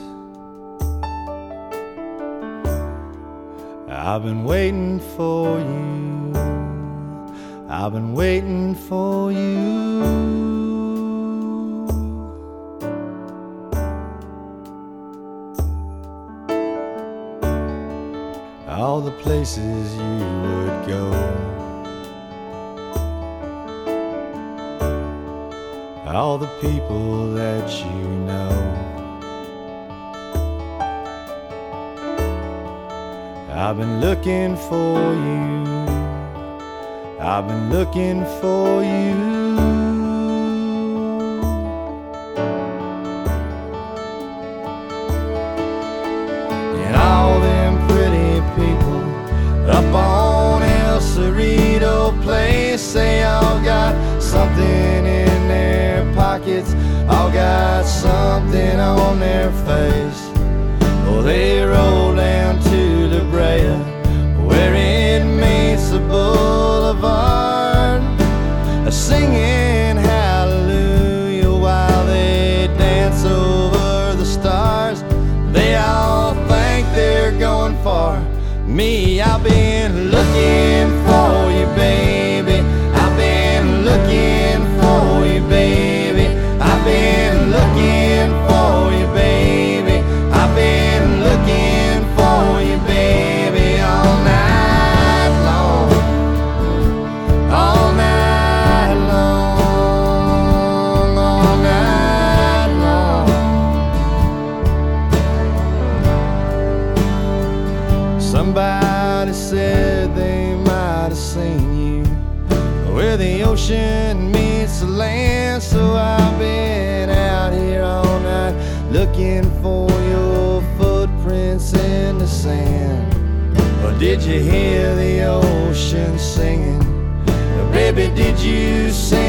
I've 3.87 4.23
been 4.23 4.43
waiting 4.45 4.99
for 5.15 5.59
you. 5.59 6.33
I've 7.69 7.93
been 7.93 8.15
waiting 8.15 8.73
for 8.73 9.04
places 19.45 19.93
you 19.93 20.17
would 20.41 20.87
go. 20.87 21.05
All 26.07 26.39
the 26.39 26.47
people 26.61 27.31
that 27.33 27.69
you 27.85 28.07
know. 28.29 28.49
I've 33.53 33.77
been 33.77 34.01
looking 34.01 34.55
for 34.55 34.97
you. 35.27 35.65
I've 37.19 37.47
been 37.47 37.69
looking 37.69 38.23
for 38.41 38.83
you. 38.83 39.34
Got 57.35 57.83
something 57.83 58.79
on 58.79 59.19
their 59.19 59.51
face. 59.67 60.21
Oh, 61.05 61.21
they 61.21 61.61
roll 61.61 62.04
did 124.25 124.43
you 124.43 124.51
hear 124.51 124.95
the 124.95 125.23
ocean 125.23 126.17
singing? 126.17 126.79
Baby, 127.71 128.11
did 128.15 128.39
you 128.39 128.89
sing 128.89 129.24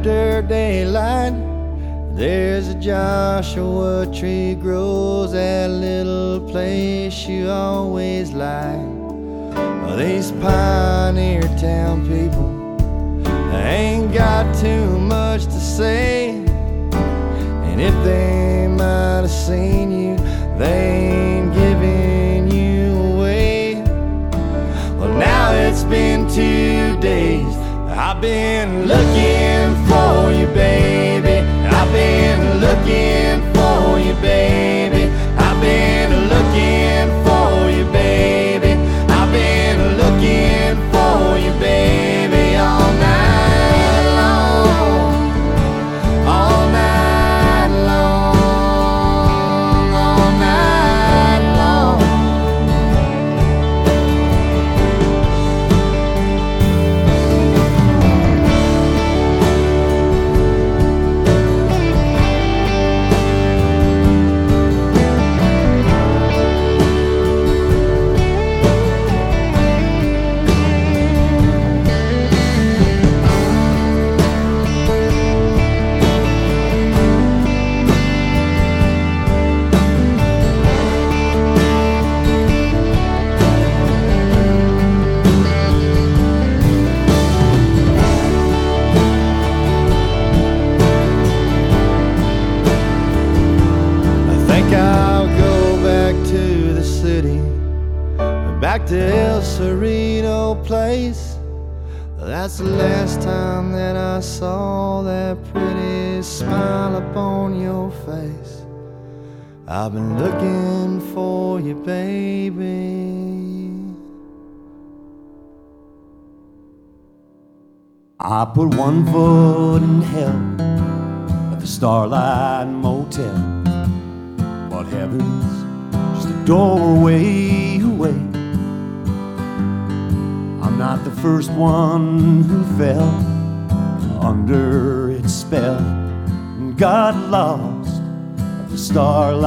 after 0.00 0.40
daylight. 0.40 1.34
There's 2.16 2.68
a 2.68 2.74
Joshua 2.74 4.10
tree 4.14 4.54
grows 4.54 5.32
that 5.32 5.68
little 5.68 6.40
place 6.50 7.26
you 7.26 7.50
always 7.50 8.32
like. 8.32 8.80
Well, 9.82 9.98
these 9.98 10.32
pioneer 10.32 11.42
town 11.58 12.08
people 12.08 12.48
ain't 13.54 14.14
got 14.14 14.54
too 14.58 14.98
much 14.98 15.44
to 15.44 15.60
say. 15.60 16.30
And 16.30 17.78
if 17.78 17.94
they 18.02 18.68
might 18.68 19.20
have 19.20 19.30
seen 19.30 19.90
you, 19.90 20.16
they 20.56 21.10
ain't 21.12 21.52
giving 21.52 22.50
you 22.50 22.96
away. 23.12 23.74
Well, 24.96 25.12
now 25.12 25.52
it's 25.52 25.84
been 25.84 26.26
two 26.28 26.98
days. 27.00 27.54
I've 27.92 28.20
been 28.22 28.86
looking 28.86 29.59
you, 30.32 30.46
baby. 30.48 31.46
I've 31.68 31.92
been 31.92 32.60
looking 32.60 33.19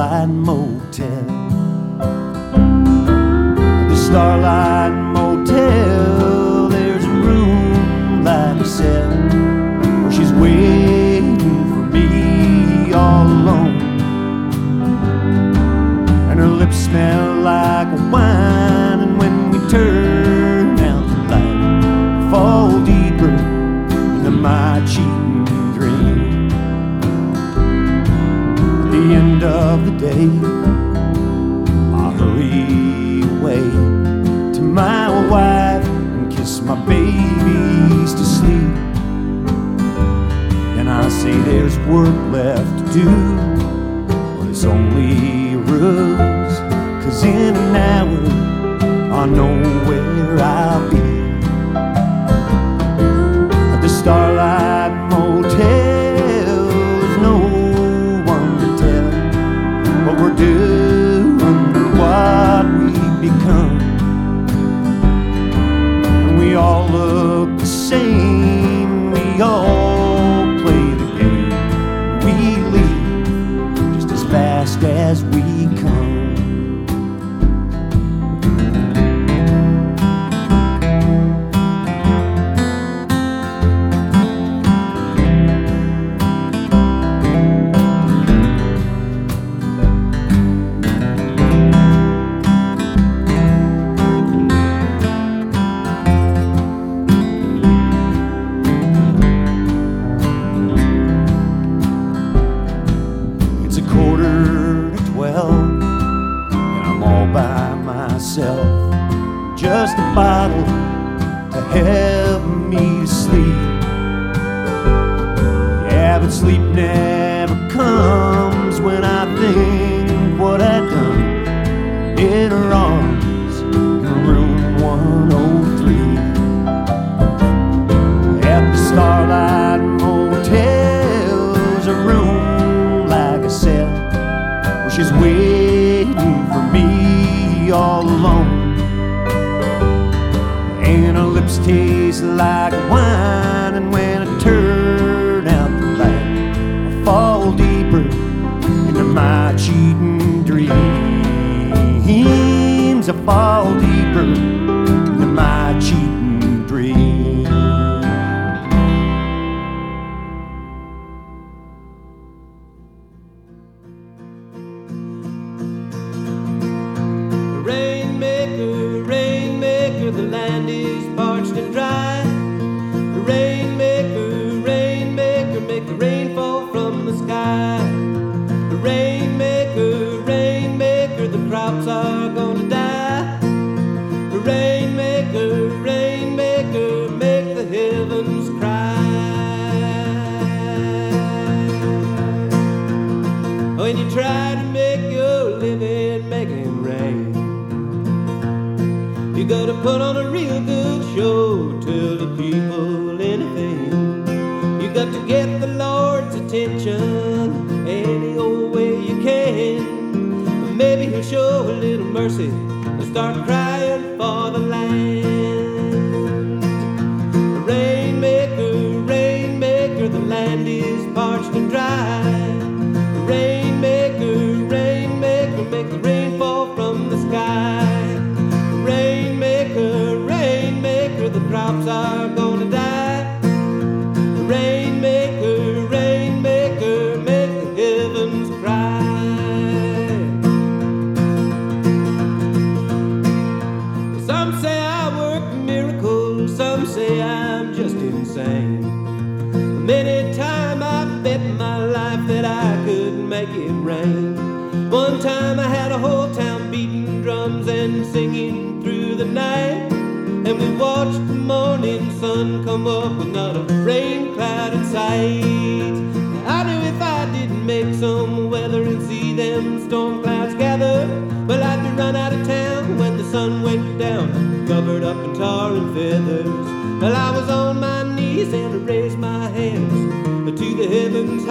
Starlight 0.04 0.28
Motel. 0.28 1.43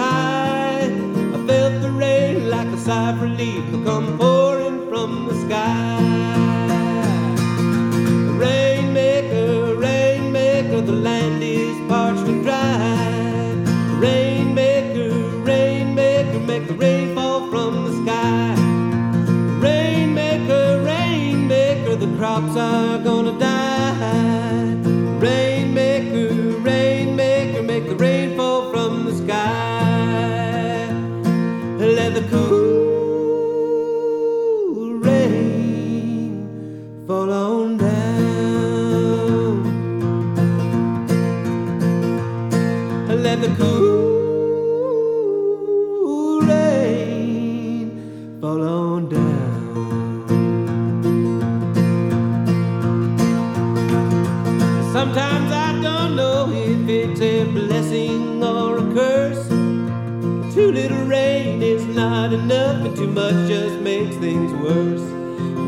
High. 0.04 0.86
I 1.36 1.38
felt 1.48 1.74
the 1.86 1.92
rain 2.04 2.50
like 2.54 2.68
a 2.68 2.80
sigh 2.86 3.10
of 3.12 3.20
relief 3.22 3.64
come 3.88 4.08
pouring 4.18 4.78
from 4.90 5.10
the 5.28 5.34
sky. 5.44 5.98
Rainmaker, 8.44 9.74
rainmaker, 9.86 10.80
the 10.90 10.96
land 11.08 11.42
is 11.42 11.76
parched 11.90 12.28
and 12.32 12.42
dry. 12.42 12.84
Rainmaker, 14.06 15.10
rainmaker, 15.50 16.40
make 16.50 16.66
the 16.70 16.76
rain 16.84 17.14
fall 17.14 17.40
from 17.50 17.72
the 17.86 17.92
sky. 18.02 18.54
Rainmaker, 19.66 20.66
rainmaker, 20.92 21.96
the 21.96 22.10
crops 22.18 22.56
are 22.56 22.98
gonna 23.08 23.32
die. 23.38 23.43
Too 62.94 63.08
much 63.08 63.48
just 63.48 63.80
makes 63.80 64.14
things 64.16 64.52
worse. 64.52 65.00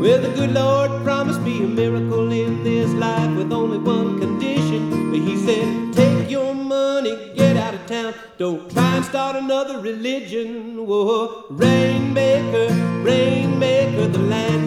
Well, 0.01 0.21
the 0.21 0.29
good 0.35 0.53
Lord 0.53 1.03
promised 1.03 1.41
me 1.41 1.63
a 1.63 1.67
miracle 1.67 2.31
in 2.31 2.63
this 2.63 2.91
life 2.93 3.35
with 3.35 3.51
only 3.51 3.77
one 3.77 4.19
condition. 4.19 5.11
But 5.11 5.19
he 5.19 5.35
said, 5.37 5.93
Take 5.93 6.29
your 6.29 6.53
money, 6.53 7.33
get 7.35 7.57
out 7.57 7.73
of 7.73 7.85
town. 7.87 8.13
Don't 8.37 8.69
try 8.71 8.97
and 8.97 9.05
start 9.05 9.35
another 9.35 9.79
religion. 9.81 10.85
Whoa, 10.85 11.45
rainmaker, 11.49 12.73
rainmaker, 13.03 14.07
the 14.07 14.19
land 14.19 14.66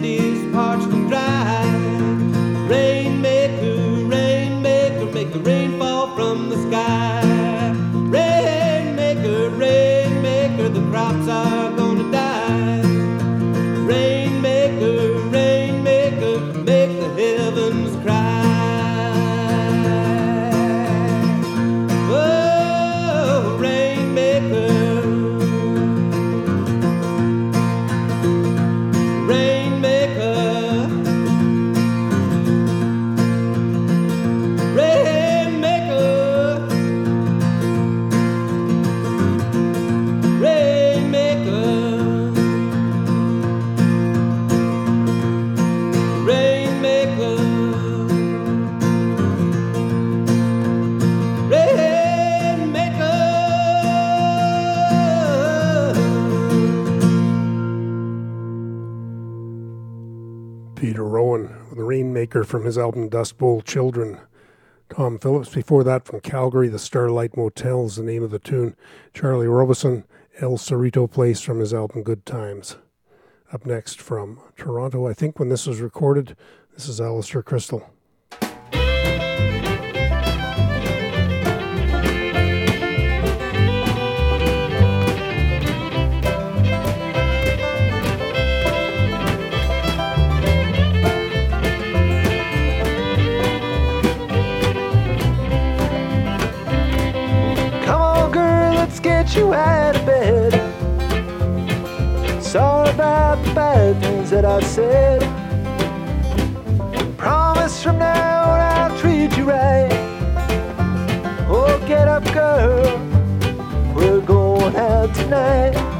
from 62.31 62.63
his 62.63 62.77
album 62.77 63.09
Dust 63.09 63.37
Bowl 63.37 63.61
Children. 63.61 64.17
Tom 64.89 65.19
Phillips, 65.19 65.53
before 65.53 65.83
that 65.83 66.05
from 66.05 66.21
Calgary, 66.21 66.69
the 66.69 66.79
Starlight 66.79 67.35
Motel 67.35 67.85
is 67.85 67.97
the 67.97 68.03
name 68.03 68.23
of 68.23 68.31
the 68.31 68.39
tune. 68.39 68.75
Charlie 69.13 69.47
Robison, 69.47 70.05
El 70.39 70.51
Cerrito 70.51 71.11
Place 71.11 71.41
from 71.41 71.59
his 71.59 71.73
album 71.73 72.03
Good 72.03 72.25
Times. 72.25 72.77
Up 73.51 73.65
next 73.65 74.01
from 74.01 74.39
Toronto, 74.55 75.05
I 75.07 75.13
think 75.13 75.39
when 75.39 75.49
this 75.49 75.67
was 75.67 75.81
recorded, 75.81 76.37
this 76.73 76.87
is 76.87 77.01
Alistair 77.01 77.43
Christl. 77.43 77.83
You 99.35 99.53
out 99.53 99.95
of 99.95 100.05
bed. 100.05 100.51
Sorry 102.41 102.89
about 102.89 103.43
the 103.45 103.53
bad 103.53 104.01
things 104.01 104.29
that 104.31 104.45
I 104.45 104.59
said. 104.61 105.21
Promise 107.17 107.83
from 107.83 107.99
now 107.99 108.51
on 108.51 108.59
I'll 108.59 108.97
treat 108.99 109.37
you 109.37 109.45
right. 109.45 109.89
Oh, 111.47 111.81
get 111.87 112.07
up, 112.07 112.23
girl. 112.33 112.99
We're 113.95 114.21
going 114.21 114.75
out 114.75 115.13
tonight. 115.15 115.91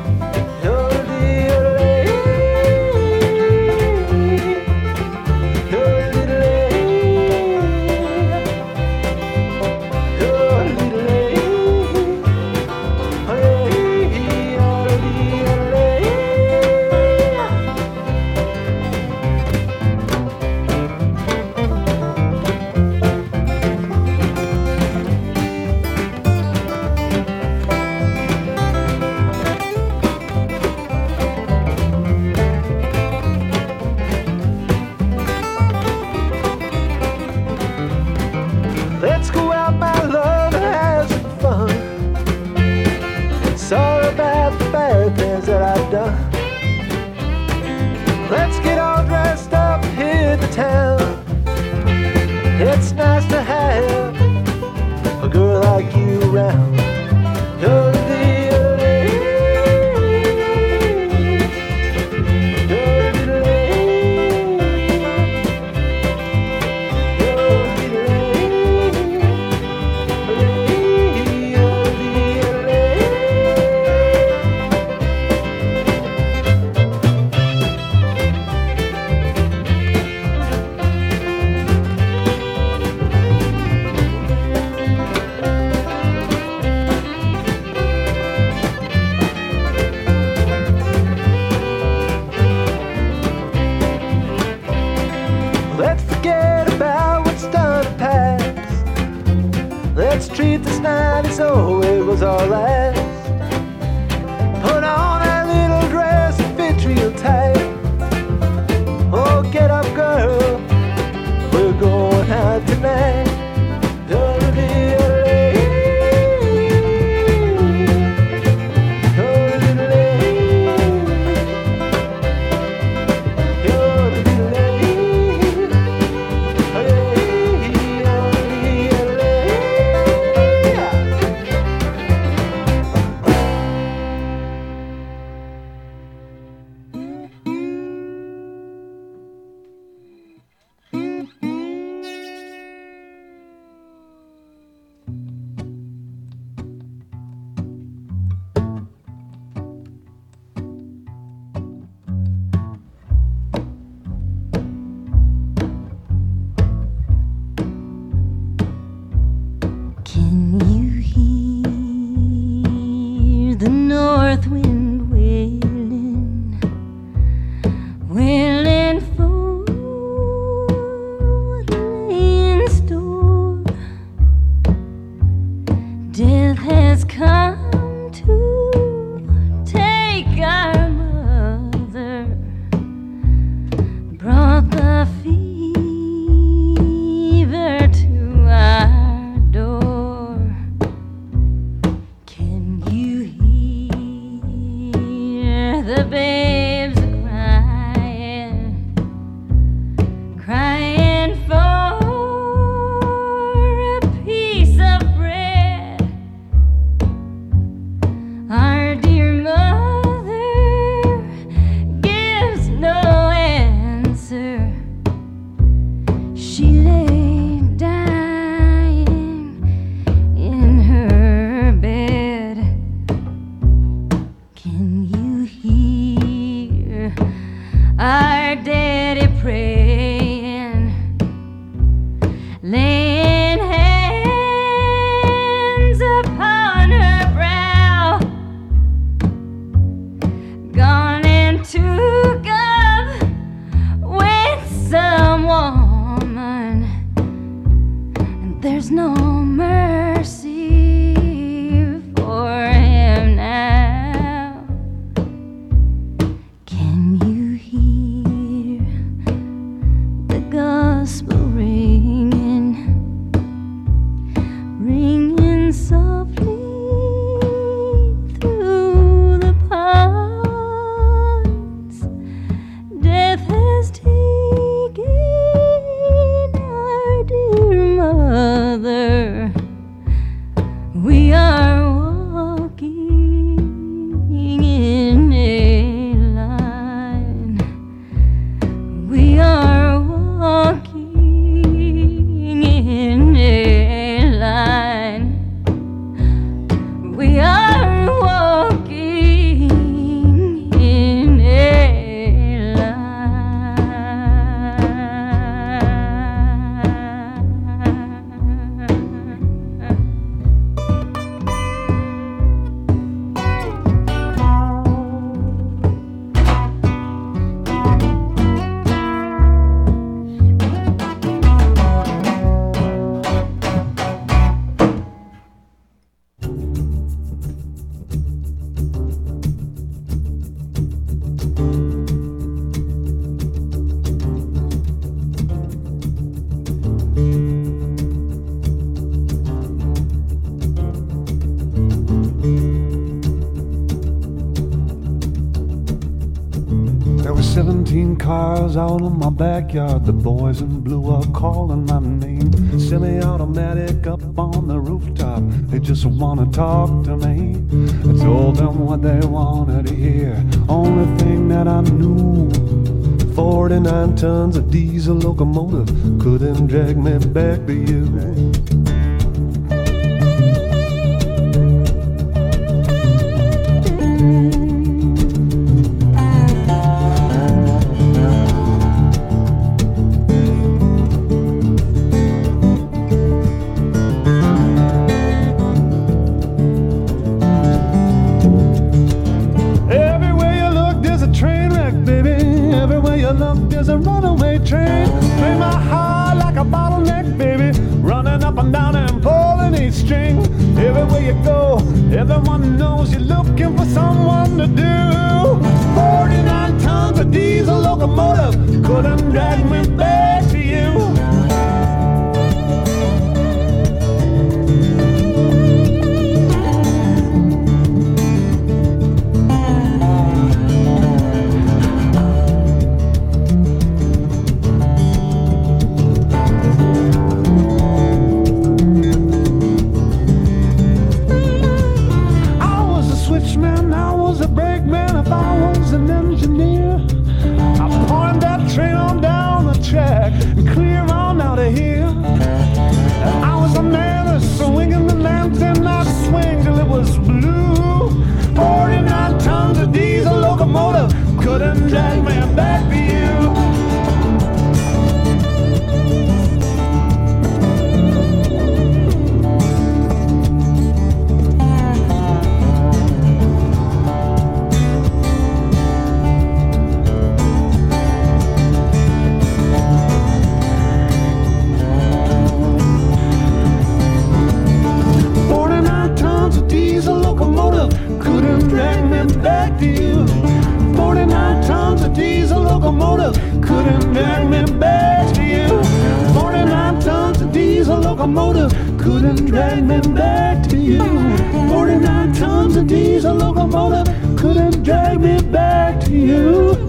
You 401.32 401.44
go. 401.44 401.78
Everyone 402.12 402.78
knows 402.78 403.12
you're 403.12 403.22
looking 403.22 403.78
for 403.78 403.86
someone 403.86 404.58
to 404.58 404.68
do. 404.68 404.96
49 405.96 406.80
tons 406.80 407.20
of 407.20 407.32
diesel 407.32 407.80
locomotive 407.80 408.54
couldn't 408.84 409.32
drag 409.32 409.64
me 409.70 409.88
back 409.96 410.21
couldn't 483.72 484.14
drag 484.14 484.50
me 484.50 484.80
back 484.80 485.34
to 485.36 485.44
you. 485.44 485.68
Forty-nine 486.34 487.00
tons 487.00 487.42
of 487.42 487.52
diesel 487.54 488.00
locomotive 488.00 488.72
couldn't 489.00 489.46
drag 489.46 489.84
me 489.86 490.00
back 490.14 490.68
to 490.68 490.78
you. 490.78 491.00
Forty-nine 491.70 492.34
tons 492.34 492.76
of 492.76 492.88
diesel 492.88 493.34
locomotive 493.34 494.08
couldn't 494.38 494.84
drag 494.84 495.22
me 495.22 495.42
back 495.42 496.02
to 496.02 496.12
you. 496.12 496.81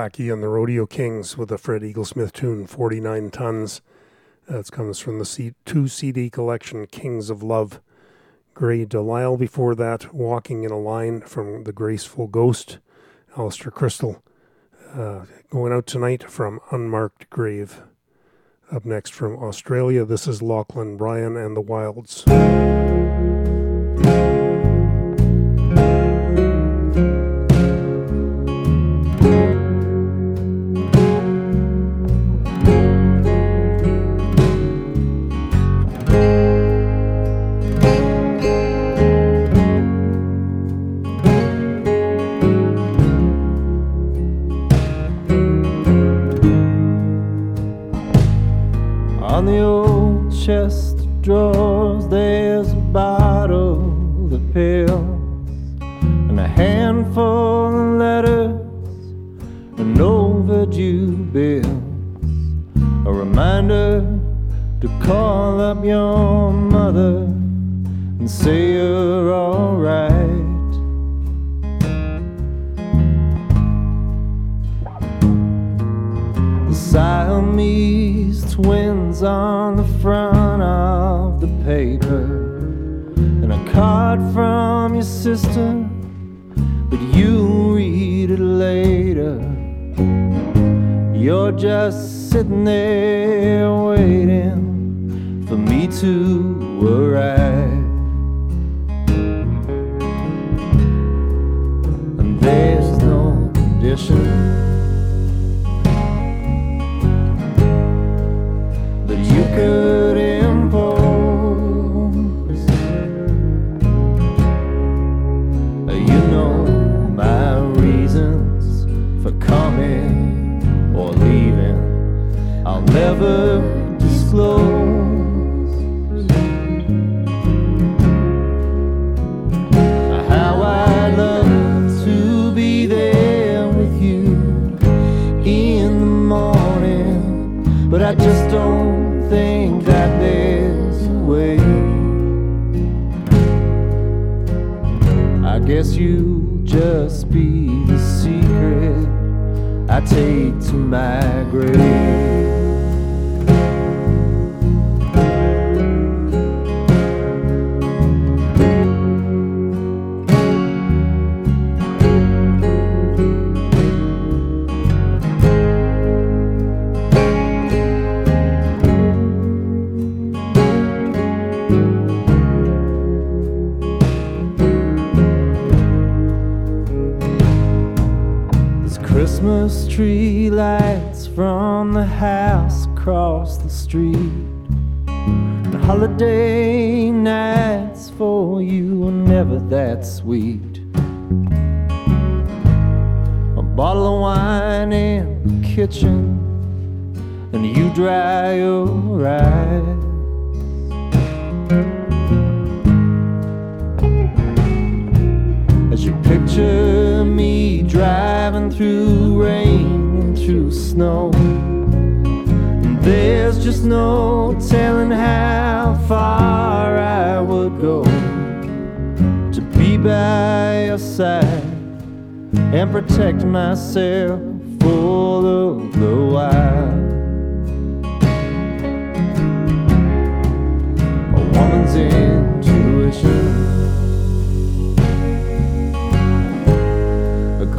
Blackie 0.00 0.32
and 0.32 0.42
the 0.42 0.48
Rodeo 0.48 0.86
Kings 0.86 1.36
with 1.36 1.52
a 1.52 1.58
Fred 1.58 1.82
Eaglesmith 1.82 2.32
tune, 2.32 2.66
49 2.66 3.30
tons. 3.30 3.82
That 4.48 4.72
comes 4.72 4.98
from 4.98 5.18
the 5.18 5.26
C- 5.26 5.52
two 5.66 5.88
CD 5.88 6.30
collection, 6.30 6.86
Kings 6.86 7.28
of 7.28 7.42
Love. 7.42 7.82
Grey 8.54 8.86
De 8.86 8.98
Lisle 8.98 9.36
before 9.36 9.74
that, 9.74 10.14
Walking 10.14 10.64
in 10.64 10.70
a 10.70 10.78
Line 10.78 11.20
from 11.20 11.64
The 11.64 11.72
Graceful 11.74 12.28
Ghost, 12.28 12.78
Alistair 13.36 13.70
Christl. 13.70 14.22
Uh, 14.90 15.26
going 15.50 15.70
out 15.70 15.86
tonight 15.86 16.30
from 16.30 16.60
Unmarked 16.70 17.28
Grave. 17.28 17.82
Up 18.72 18.86
next 18.86 19.12
from 19.12 19.36
Australia, 19.36 20.06
this 20.06 20.26
is 20.26 20.40
Lachlan 20.40 20.96
Bryan 20.96 21.36
and 21.36 21.54
the 21.54 21.62
Wildes. 21.62 22.24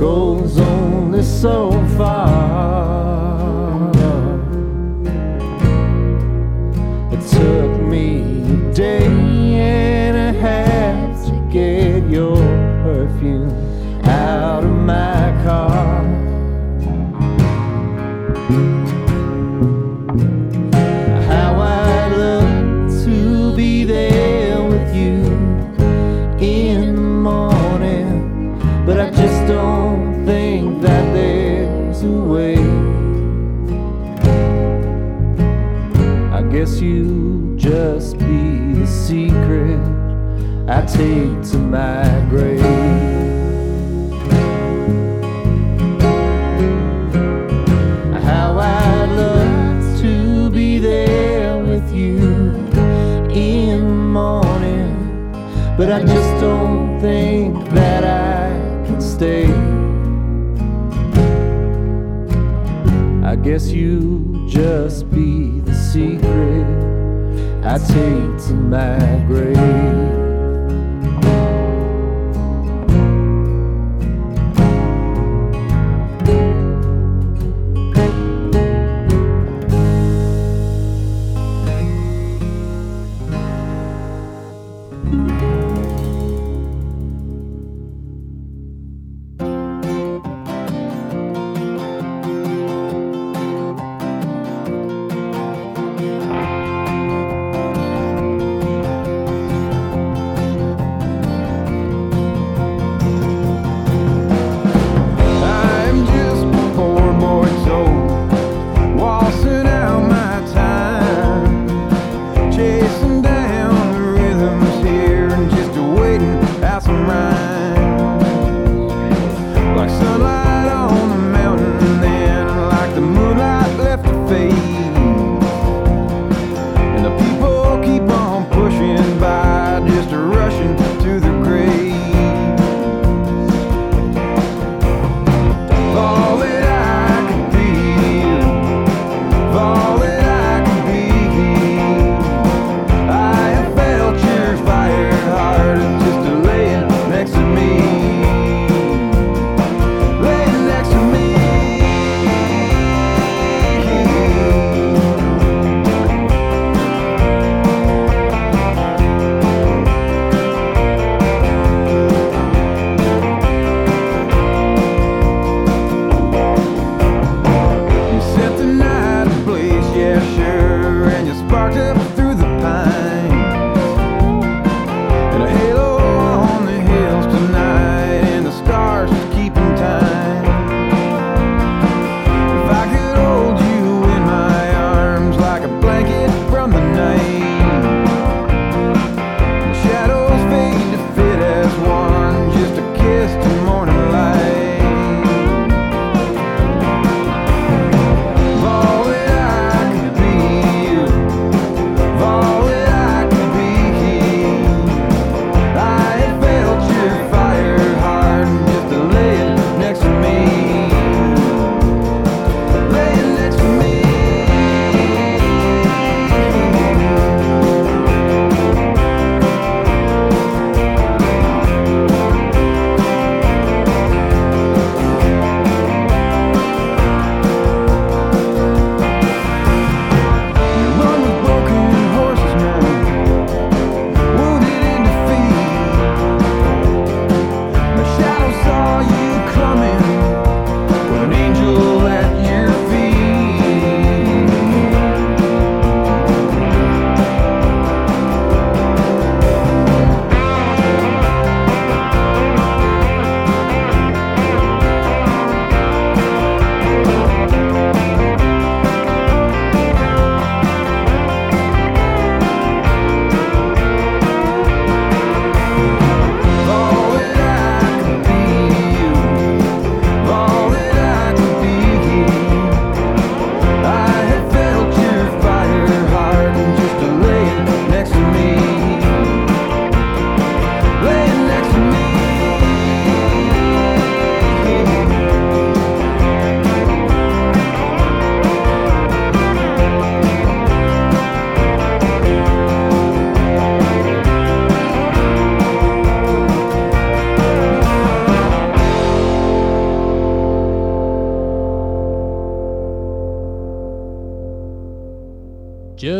goes 0.01 0.57
only 0.57 1.21
so 1.21 1.71
far. 1.95 3.20
sea 41.01 41.51
to 41.51 41.57
my 41.57 42.03
grave. 42.29 42.61
How 48.27 48.59
I'd 48.59 49.09
love 49.23 49.99
to 50.01 50.49
be 50.51 50.77
there 50.77 51.57
with 51.63 51.91
you 51.91 52.19
in 53.31 53.79
the 53.79 54.03
morning, 54.19 54.93
but 55.75 55.91
I 55.91 56.01
just 56.01 56.31
don't 56.39 56.99
think 57.01 57.55
that 57.71 58.03
I 58.03 58.49
can 58.85 59.01
stay. 59.01 59.47
I 63.25 63.35
guess 63.35 63.69
you 63.69 64.45
just 64.47 65.09
be 65.09 65.61
the 65.61 65.73
secret 65.73 66.67
I 67.65 67.77
take 67.79 68.33
to 68.45 68.53
my 68.53 69.23
grave. 69.27 70.10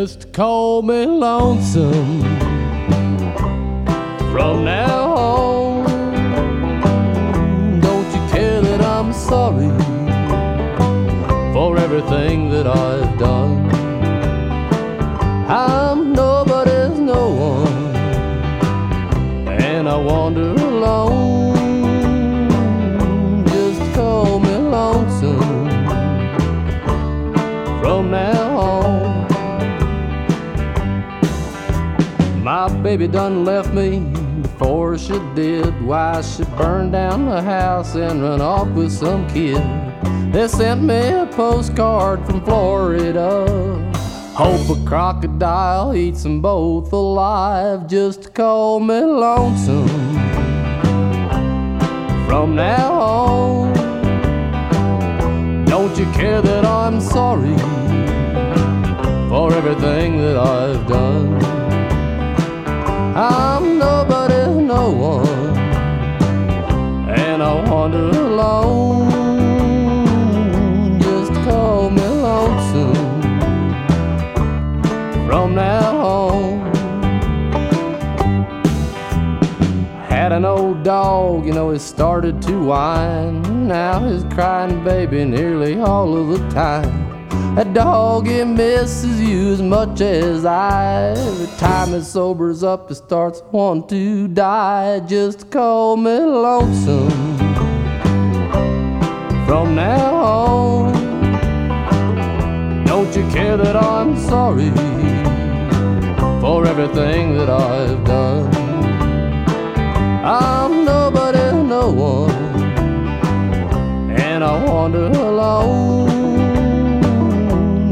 Just 0.02 0.32
call 0.32 0.82
me 0.82 1.06
lonesome 1.06 2.11
baby 33.02 33.12
done 33.12 33.44
left 33.44 33.74
me 33.74 33.98
before 34.42 34.96
she 34.96 35.18
did. 35.34 35.72
Why 35.84 36.20
she 36.22 36.44
burned 36.56 36.92
down 36.92 37.26
the 37.26 37.42
house 37.42 37.96
and 37.96 38.22
run 38.22 38.40
off 38.40 38.68
with 38.68 38.92
some 38.92 39.26
kid. 39.28 39.60
They 40.32 40.46
sent 40.46 40.82
me 40.82 41.08
a 41.08 41.26
postcard 41.26 42.24
from 42.24 42.44
Florida. 42.44 43.46
Hope 44.34 44.76
a 44.76 44.88
crocodile 44.88 45.96
eats 45.96 46.22
them 46.22 46.40
both 46.40 46.92
alive. 46.92 47.88
Just 47.88 48.34
call 48.34 48.78
me 48.78 49.00
lonesome 49.00 49.88
from 52.28 52.54
now 52.54 52.92
on. 52.92 53.74
Don't 55.64 55.96
you 55.98 56.06
care 56.12 56.40
that 56.40 56.64
I'm 56.64 57.00
sorry 57.00 57.56
for 59.28 59.52
everything 59.54 60.18
that 60.18 60.36
I've 60.36 60.86
done? 60.86 61.31
Dog, 80.82 81.46
you 81.46 81.52
know, 81.52 81.70
it 81.70 81.78
started 81.78 82.42
to 82.42 82.64
whine. 82.64 83.68
Now 83.68 84.06
he's 84.08 84.24
crying, 84.34 84.82
baby, 84.82 85.24
nearly 85.24 85.78
all 85.78 86.16
of 86.16 86.28
the 86.28 86.38
time. 86.50 87.10
That 87.54 87.72
dog, 87.74 88.28
it 88.28 88.46
misses 88.46 89.20
you 89.20 89.52
as 89.52 89.62
much 89.62 90.00
as 90.00 90.44
I. 90.44 91.10
Every 91.10 91.58
time 91.58 91.94
it 91.94 92.02
sobers 92.02 92.62
up, 92.62 92.90
it 92.90 92.96
starts 92.96 93.42
wanting 93.52 93.88
to 93.88 94.28
die. 94.28 95.00
Just 95.00 95.50
call 95.50 95.96
me 95.96 96.18
lonesome 96.18 97.10
from 99.46 99.74
now 99.74 100.14
on. 100.14 100.92
Don't 102.84 103.14
you 103.14 103.28
care 103.30 103.56
that 103.56 103.76
I'm 103.76 104.16
sorry 104.18 104.70
for 106.40 106.66
everything 106.66 107.36
that 107.36 107.50
I've 107.50 108.04
done? 108.04 108.61
I'm 110.24 110.84
nobody, 110.84 111.50
no 111.66 111.90
one, 111.90 112.30
and 114.12 114.44
I 114.44 114.64
wander 114.64 115.06
alone. 115.06 116.32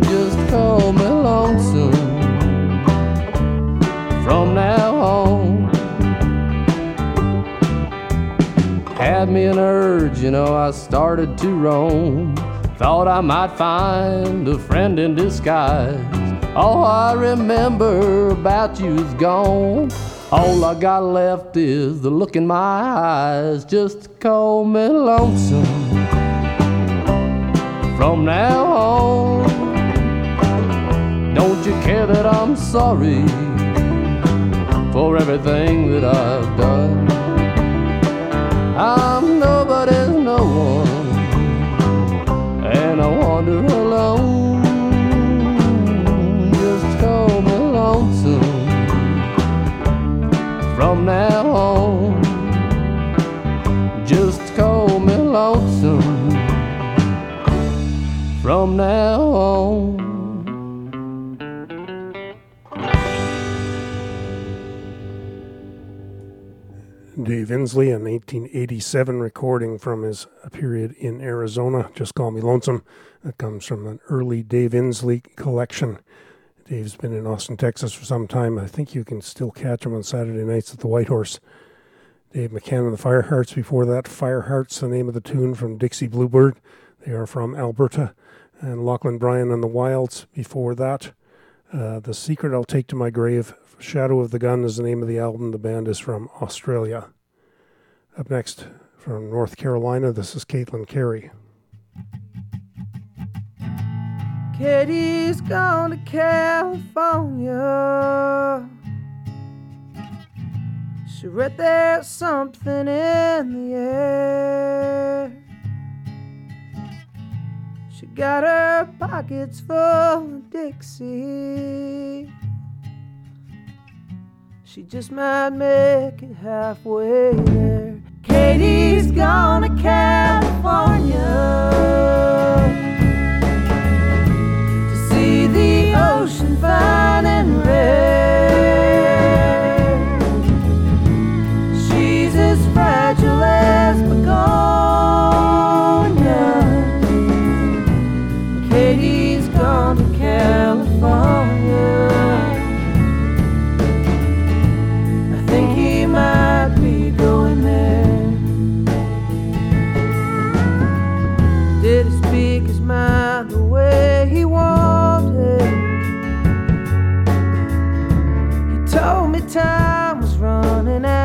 Just 0.02 0.39
call 0.48 0.93
me 0.93 1.02
lonesome 1.02 1.93
from 4.23 4.55
now 4.55 4.94
on. 4.94 5.74
Had 8.94 9.28
me 9.28 9.47
an 9.47 9.59
urge, 9.59 10.20
you 10.20 10.31
know, 10.31 10.55
I 10.55 10.70
started 10.70 11.36
to 11.39 11.48
roam. 11.48 12.36
Thought 12.77 13.09
I 13.09 13.20
might 13.23 13.51
find 13.59 14.47
a 14.47 14.57
friend 14.57 15.01
in 15.01 15.16
disguise. 15.16 15.98
All 16.55 16.85
I 16.85 17.12
remember 17.15 18.28
about 18.28 18.78
you 18.78 18.94
is 18.94 19.15
gone. 19.15 19.90
All 20.32 20.65
I 20.65 20.78
got 20.78 21.02
left 21.02 21.57
is 21.57 22.02
the 22.02 22.11
look 22.11 22.36
in 22.36 22.47
my 22.47 22.55
eyes. 22.57 23.65
Just 23.65 24.20
call 24.20 24.65
me 24.65 24.86
lonesome 24.86 25.65
from 27.97 28.24
now 28.24 28.65
on. 28.65 29.44
Don't 31.35 31.66
you 31.66 31.73
care 31.82 32.07
that 32.07 32.27
I'm 32.27 32.55
sorry 32.55 33.27
for 34.93 35.16
everything 35.16 35.90
that 35.90 36.05
I've 36.05 36.57
done? 36.57 37.11
I'm 38.78 39.40
nobody's 39.40 40.11
no 40.11 40.39
one, 40.77 40.89
and 42.65 43.02
I 43.02 43.07
wander 43.19 43.65
alone. 43.65 44.40
Now 51.11 51.51
on. 51.51 52.23
Just 54.07 54.55
call 54.55 55.01
me 55.01 55.16
lonesome 55.16 56.31
from 58.41 58.77
now 58.77 59.20
on. 59.20 60.11
Dave 67.20 67.49
Insley, 67.49 67.89
a 67.89 67.99
1987 67.99 69.19
recording 69.19 69.81
from 69.81 70.05
his 70.05 70.28
period 70.53 70.93
in 70.93 71.20
Arizona. 71.20 71.91
Just 71.93 72.15
Call 72.15 72.31
Me 72.31 72.41
Lonesome. 72.41 72.85
That 73.24 73.37
comes 73.37 73.66
from 73.66 73.89
an 73.89 73.99
early 74.09 74.45
Dave 74.45 74.70
Insley 74.70 75.24
collection. 75.35 75.99
Dave's 76.70 76.94
been 76.94 77.12
in 77.12 77.26
Austin, 77.26 77.56
Texas 77.56 77.92
for 77.92 78.05
some 78.05 78.28
time. 78.28 78.56
I 78.56 78.68
think 78.68 78.94
you 78.94 79.02
can 79.02 79.20
still 79.20 79.51
catch 79.51 79.84
him 79.84 79.92
on 79.92 80.05
Saturday 80.05 80.44
nights 80.44 80.72
at 80.72 80.78
the 80.78 80.86
White 80.86 81.09
Horse. 81.09 81.40
Dave 82.32 82.52
McCann 82.52 82.86
and 82.86 82.97
the 82.97 83.02
Firehearts 83.02 83.56
before 83.56 83.84
that. 83.86 84.05
Firehearts, 84.05 84.78
the 84.78 84.86
name 84.86 85.09
of 85.09 85.14
the 85.14 85.20
tune 85.20 85.56
from 85.56 85.80
Dixiebluebird. 85.80 86.59
They 87.05 87.10
are 87.10 87.26
from 87.26 87.56
Alberta. 87.56 88.14
And 88.60 88.86
Lachlan 88.86 89.18
Bryan 89.18 89.51
and 89.51 89.64
the 89.64 89.68
Wildes 89.68 90.26
before 90.32 90.76
that. 90.76 91.10
Uh, 91.72 91.98
the 91.98 92.14
Secret 92.14 92.55
I'll 92.55 92.62
Take 92.62 92.86
to 92.86 92.94
My 92.94 93.10
Grave. 93.10 93.52
Shadow 93.80 94.20
of 94.20 94.30
the 94.30 94.38
Gun 94.38 94.62
is 94.62 94.76
the 94.76 94.84
name 94.84 95.02
of 95.02 95.09
the 95.09 95.18
album. 95.18 95.51
The 95.51 95.59
band 95.59 95.88
is 95.88 95.98
from 95.98 96.28
Australia. 96.40 97.09
Up 98.16 98.30
next 98.30 98.68
from 98.97 99.28
North 99.28 99.56
Carolina, 99.56 100.12
this 100.12 100.36
is 100.36 100.44
Caitlin 100.44 100.86
Cary. 100.86 101.32
Katie's 104.61 105.41
gone 105.41 105.91
to 105.93 105.97
California. 106.05 107.59
She 111.09 111.28
read 111.28 111.57
there's 111.57 112.07
something 112.07 112.87
in 112.87 113.55
the 113.55 113.74
air. 113.74 115.32
She 117.89 118.05
got 118.05 118.45
her 118.45 118.87
pockets 118.99 119.61
full 119.61 119.77
of 119.77 120.51
Dixie. 120.51 122.31
She 124.65 124.82
just 124.82 125.11
might 125.11 125.55
make 125.55 126.23
it 126.23 126.35
halfway 126.35 127.32
there. 127.32 128.03
Katie's 128.23 129.11
gone 129.11 129.62
to 129.62 129.70
California 129.82 131.70
ocean 136.62 137.30
time 169.49 170.21
was 170.21 170.37
running 170.37 171.05
out. 171.05 171.19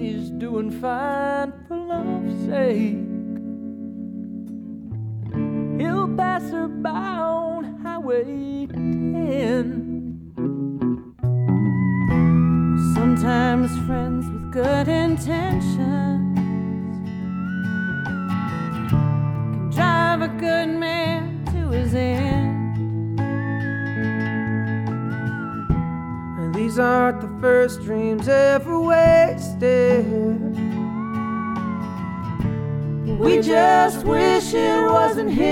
he's 0.00 0.30
doing 0.30 0.70
fine 0.70 1.52
for 1.68 1.76
love's 1.76 2.46
sake. 2.46 2.96
He'll 5.80 6.08
pass 6.16 6.50
her 6.50 6.68
by 6.68 6.90
on 6.90 7.64
Highway 7.82 8.66
10. 8.66 10.32
Sometimes 12.94 13.70
friends 13.86 14.26
with 14.30 14.52
good 14.52 14.88
intentions 14.88 16.38
can 18.88 19.70
drive 19.70 20.22
a 20.22 20.28
good 20.28 20.68
man 20.68 21.44
to 21.46 21.68
his 21.70 21.94
end. 21.94 22.19
These 26.70 26.78
aren't 26.78 27.20
the 27.20 27.40
first 27.40 27.82
dreams 27.82 28.28
ever 28.28 28.78
wasted. 28.78 30.06
We 33.18 33.42
just 33.42 34.06
wish 34.06 34.54
it 34.54 34.88
wasn't 34.88 35.32
here. 35.32 35.50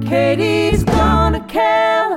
Katie's 0.00 0.82
gonna 0.82 1.44
care. 1.46 2.07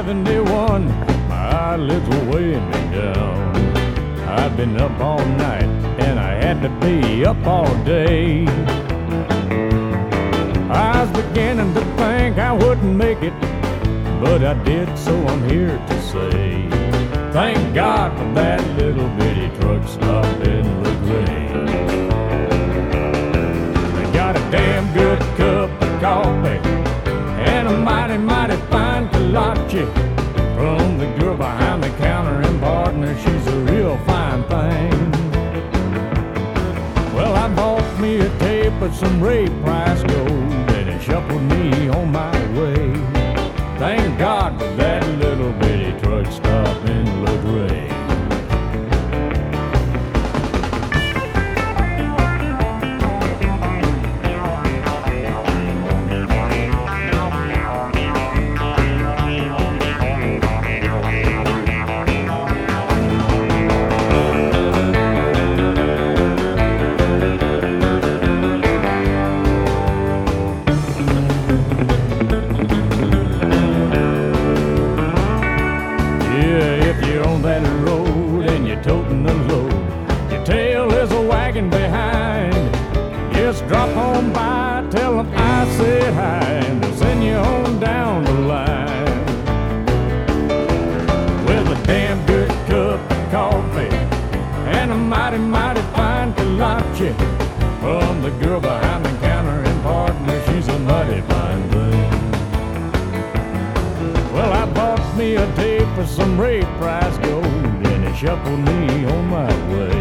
71, 0.00 0.88
my 1.28 1.50
eyelids 1.50 2.08
were 2.08 2.32
weighing 2.32 2.66
me 2.70 2.82
down. 2.96 3.54
I'd 4.26 4.56
been 4.56 4.80
up 4.80 4.98
all 4.98 5.22
night, 5.36 5.68
and 6.00 6.18
I 6.18 6.32
had 6.36 6.62
to 6.62 6.70
be 6.80 7.26
up 7.26 7.36
all 7.46 7.68
day. 7.84 8.46
I 10.70 11.04
was 11.04 11.10
beginning 11.22 11.74
to 11.74 11.82
think 11.98 12.38
I 12.38 12.50
wouldn't 12.50 12.96
make 12.96 13.22
it, 13.22 13.38
but 14.22 14.42
I 14.42 14.54
did, 14.64 14.88
so 14.96 15.14
I'm 15.26 15.46
here 15.50 15.76
to 15.76 16.02
say 16.02 16.66
thank 17.34 17.74
God 17.74 18.16
for 18.16 18.32
that 18.40 18.60
little 18.78 19.08
bitty 19.18 19.54
truck 19.60 19.86
stop 19.86 20.24
in 20.46 20.64
Louisiana. 20.82 21.66
They 23.96 24.12
got 24.14 24.34
a 24.34 24.50
damn 24.50 24.86
good 24.94 25.20
cup 25.36 25.70
of 25.82 26.00
coffee 26.00 26.60
and 27.52 27.68
a 27.68 27.76
mighty, 27.76 28.16
mighty 28.16 28.39
with 38.90 38.98
some 38.98 39.22
Ray 39.22 39.46
Price 39.62 40.02
gold 40.02 40.30
and 40.30 40.88
it 40.88 41.02
shuffled 41.02 41.42
me 41.42 41.88
on 41.88 42.12
my 42.12 42.32
way. 42.58 42.92
Thank 43.78 44.18
God 44.18 44.58
for 44.58 44.66
that 44.76 45.19
for 106.00 106.06
some 106.06 106.40
ray 106.40 106.62
price 106.78 107.18
gold, 107.18 107.44
and 107.44 108.08
he 108.08 108.16
shuffled 108.16 108.58
me 108.60 109.04
on 109.04 109.26
my 109.28 109.74
way. 109.74 109.99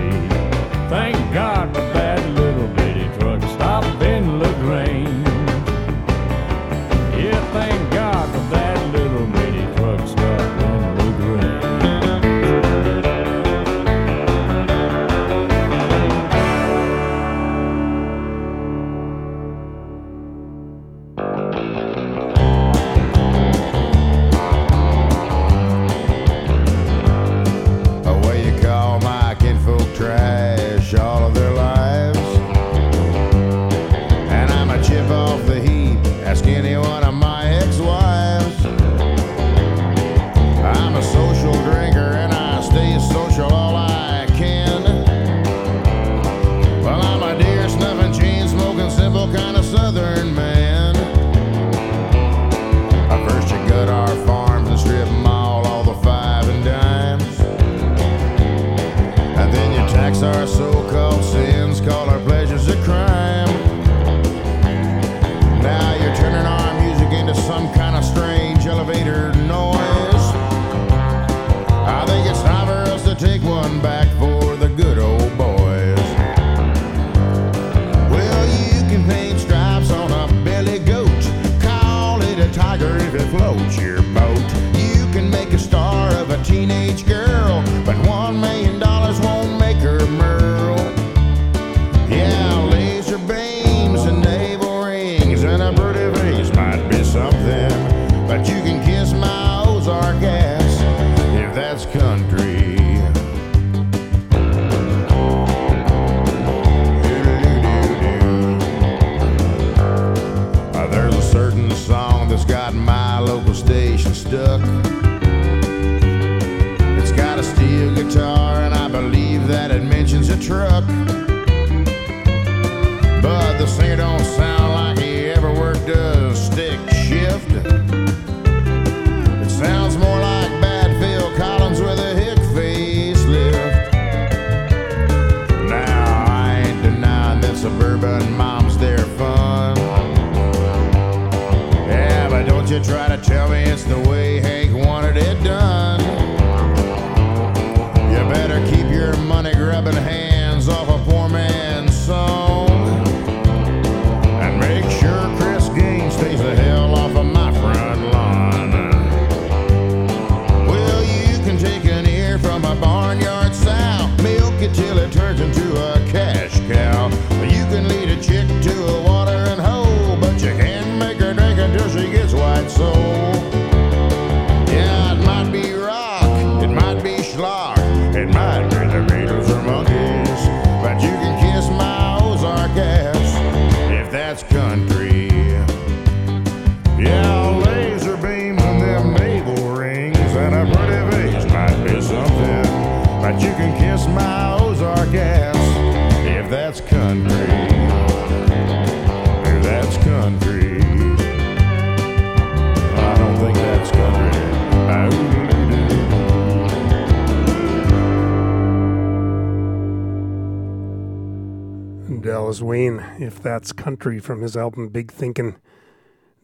If 213.20 213.44
That's 213.44 213.74
Country 213.74 214.20
from 214.20 214.42
his 214.42 214.56
album 214.56 214.88
Big 214.88 215.12
Thinkin'. 215.12 215.58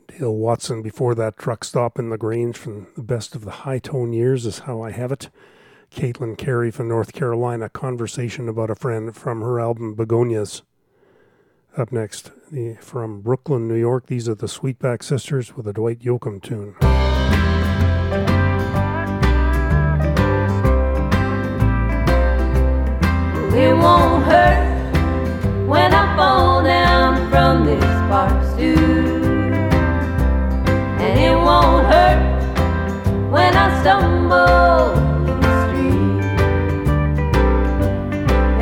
Dale 0.08 0.36
Watson 0.36 0.82
before 0.82 1.16
that 1.16 1.38
truck 1.38 1.64
stop 1.64 1.98
in 1.98 2.10
the 2.10 2.18
Grange 2.18 2.58
from 2.58 2.88
the 2.98 3.02
best 3.02 3.34
of 3.34 3.46
the 3.46 3.52
Hightone 3.52 4.14
years 4.14 4.46
is 4.46 4.60
how 4.60 4.82
I 4.82 4.92
have 4.92 5.14
it. 5.14 5.30
Caitlin 5.90 6.38
Cary 6.38 6.72
from 6.72 6.90
North 6.90 7.14
Carolina, 7.14 7.70
Conversation 7.70 8.50
About 8.50 8.70
a 8.70 8.76
Friend 8.76 9.16
from 9.16 9.40
her 9.40 9.58
album 9.58 9.96
Begonias. 9.96 10.64
Up 11.78 11.94
next, 11.94 12.32
the, 12.52 12.76
from 12.82 13.22
Brooklyn, 13.22 13.70
New 13.70 13.76
York, 13.76 14.08
these 14.08 14.28
are 14.28 14.36
the 14.36 14.48
Sweetback 14.48 15.02
Sisters 15.02 15.56
with 15.56 15.68
a 15.68 15.74
Dwight 15.74 16.00
Yoakam 16.00 16.44
tune. 16.44 16.76
it 23.58 23.74
won't 23.74 24.26
hurt 24.26 24.75
when 25.76 25.94
I 25.94 26.16
fall 26.16 26.64
down 26.64 27.30
from 27.30 27.66
this 27.66 27.84
bark 28.10 28.38
stool. 28.52 29.24
And 31.06 31.16
it 31.28 31.36
won't 31.48 31.86
hurt 31.92 32.22
when 33.30 33.54
I 33.64 33.68
stumble 33.82 34.94
in 35.32 35.38
the 35.46 35.54
street. 35.64 36.24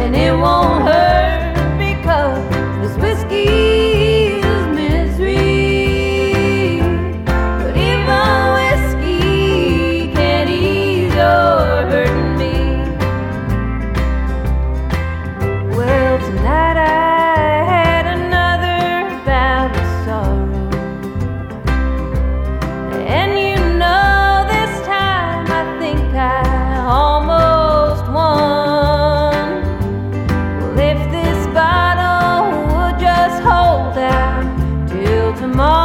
And 0.02 0.16
it 0.16 0.34
won't 0.44 0.82
hurt 0.90 1.54
because 1.78 2.44
this 2.82 2.96
whiskey. 3.04 3.63
for 35.44 35.50
more. 35.50 35.83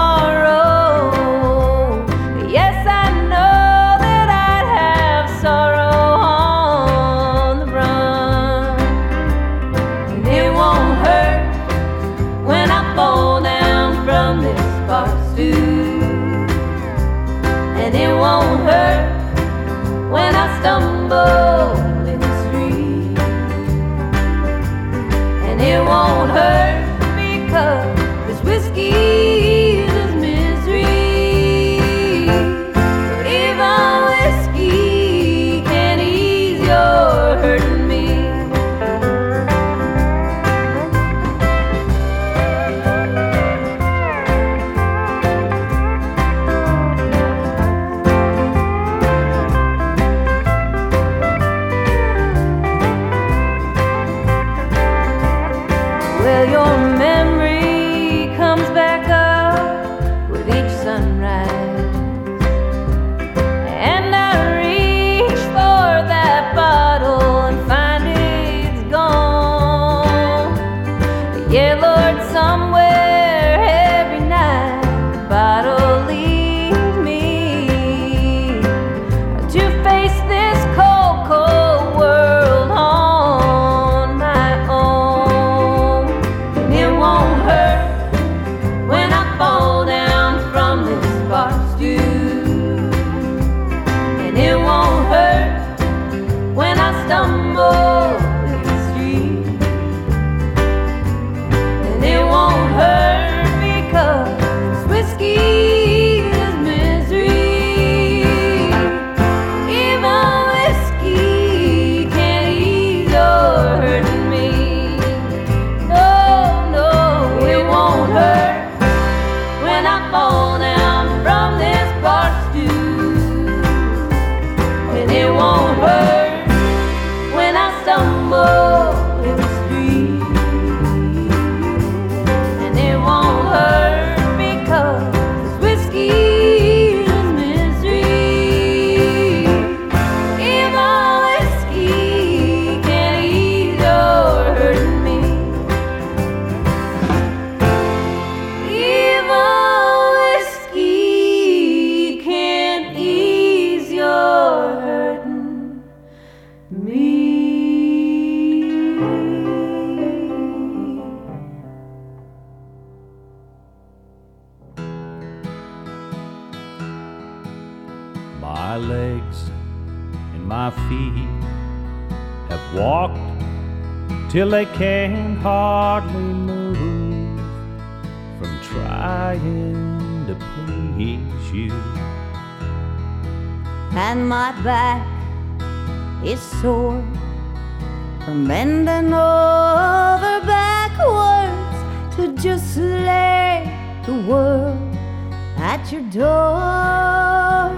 door. 196.28 197.72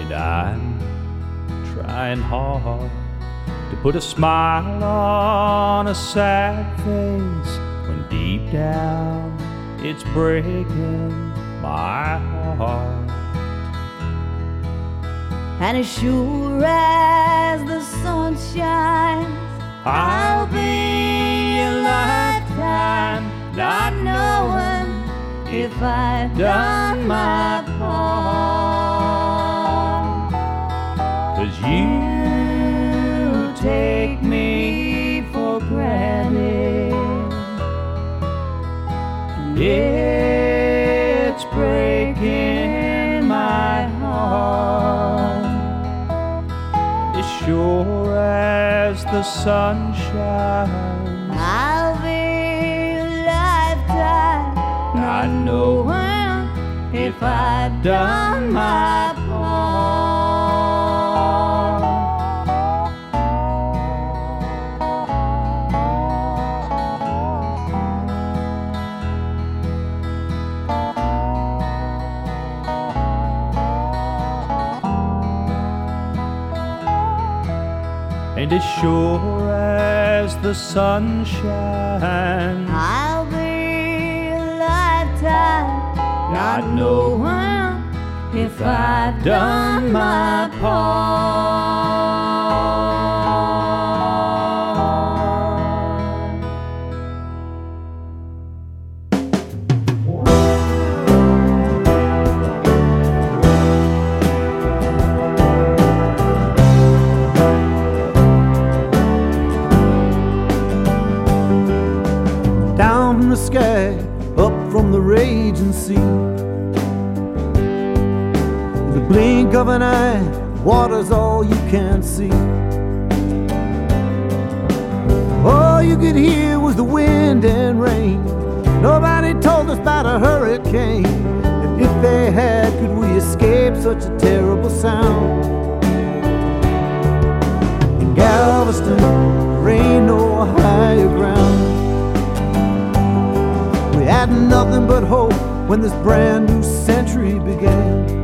And 0.00 0.12
I'm 0.12 0.62
trying 1.72 2.22
hard 2.32 2.90
to 3.70 3.76
put 3.82 3.96
a 3.96 4.00
smile 4.00 4.82
on 4.84 5.88
a 5.88 5.94
sad 5.94 6.64
face 6.84 7.54
when 7.86 8.00
deep 8.10 8.44
down 8.52 9.34
it's 9.88 10.04
breaking 10.14 11.10
my 11.60 12.18
heart. 12.58 13.10
And 15.60 15.78
as 15.78 15.88
sure 15.98 16.62
as 16.64 17.58
the 17.72 17.80
sun 18.02 18.36
shines, 18.52 19.60
I'll 19.84 20.46
be 20.46 21.58
a 21.68 21.70
lifetime 21.90 23.24
not 23.56 23.92
knowing 24.06 24.73
if 25.62 25.80
I've 25.80 26.36
done 26.36 27.06
my 27.06 27.62
part. 27.78 28.64
Cause 31.36 31.56
you 31.70 33.52
take 33.62 34.20
me 34.22 35.22
for 35.32 35.60
granted. 35.60 36.92
And 39.46 39.58
it's 41.26 41.44
breaking 41.44 43.28
my 43.28 43.86
heart. 44.00 45.44
As 47.16 47.26
sure 47.44 48.18
as 48.18 49.04
the 49.04 49.22
sun 49.22 49.94
shines, 49.94 50.83
not 55.26 55.44
knowing 55.44 56.94
if 56.94 57.22
I've 57.22 57.82
done 57.82 58.52
my 58.52 59.12
part. 59.26 59.54
and 78.36 78.52
as 78.52 78.64
sure 78.80 79.50
as 79.54 80.36
the 80.38 80.54
sun 80.54 81.24
shines, 81.24 82.63
not 86.34 86.66
knowing 86.74 87.78
if 88.34 88.60
I've 88.60 89.22
done 89.22 89.92
my 89.92 90.50
part. 90.60 92.33
An 119.68 119.82
eye, 119.82 120.22
water's 120.62 121.10
all 121.10 121.44
you 121.44 121.56
can 121.70 122.02
see. 122.02 122.30
All 125.44 125.82
you 125.82 125.96
could 125.96 126.16
hear 126.16 126.58
was 126.58 126.76
the 126.76 126.84
wind 126.84 127.44
and 127.44 127.80
rain. 127.80 128.24
Nobody 128.82 129.32
told 129.40 129.70
us 129.70 129.78
about 129.78 130.06
a 130.06 130.18
hurricane. 130.18 131.06
And 131.06 131.80
if 131.80 132.02
they 132.02 132.30
had, 132.30 132.72
could 132.78 132.96
we 132.96 133.06
escape 133.16 133.76
such 133.76 134.04
a 134.04 134.16
terrible 134.18 134.70
sound? 134.70 135.44
In 138.02 138.14
Galveston, 138.14 138.96
there 138.96 139.68
ain't 139.70 140.06
no 140.06 140.44
higher 140.44 141.08
ground. 141.08 141.60
We 143.96 144.04
had 144.04 144.30
nothing 144.30 144.86
but 144.86 145.04
hope 145.04 145.34
when 145.68 145.80
this 145.80 145.94
brand 146.02 146.48
new 146.48 146.62
century 146.62 147.38
began. 147.38 148.23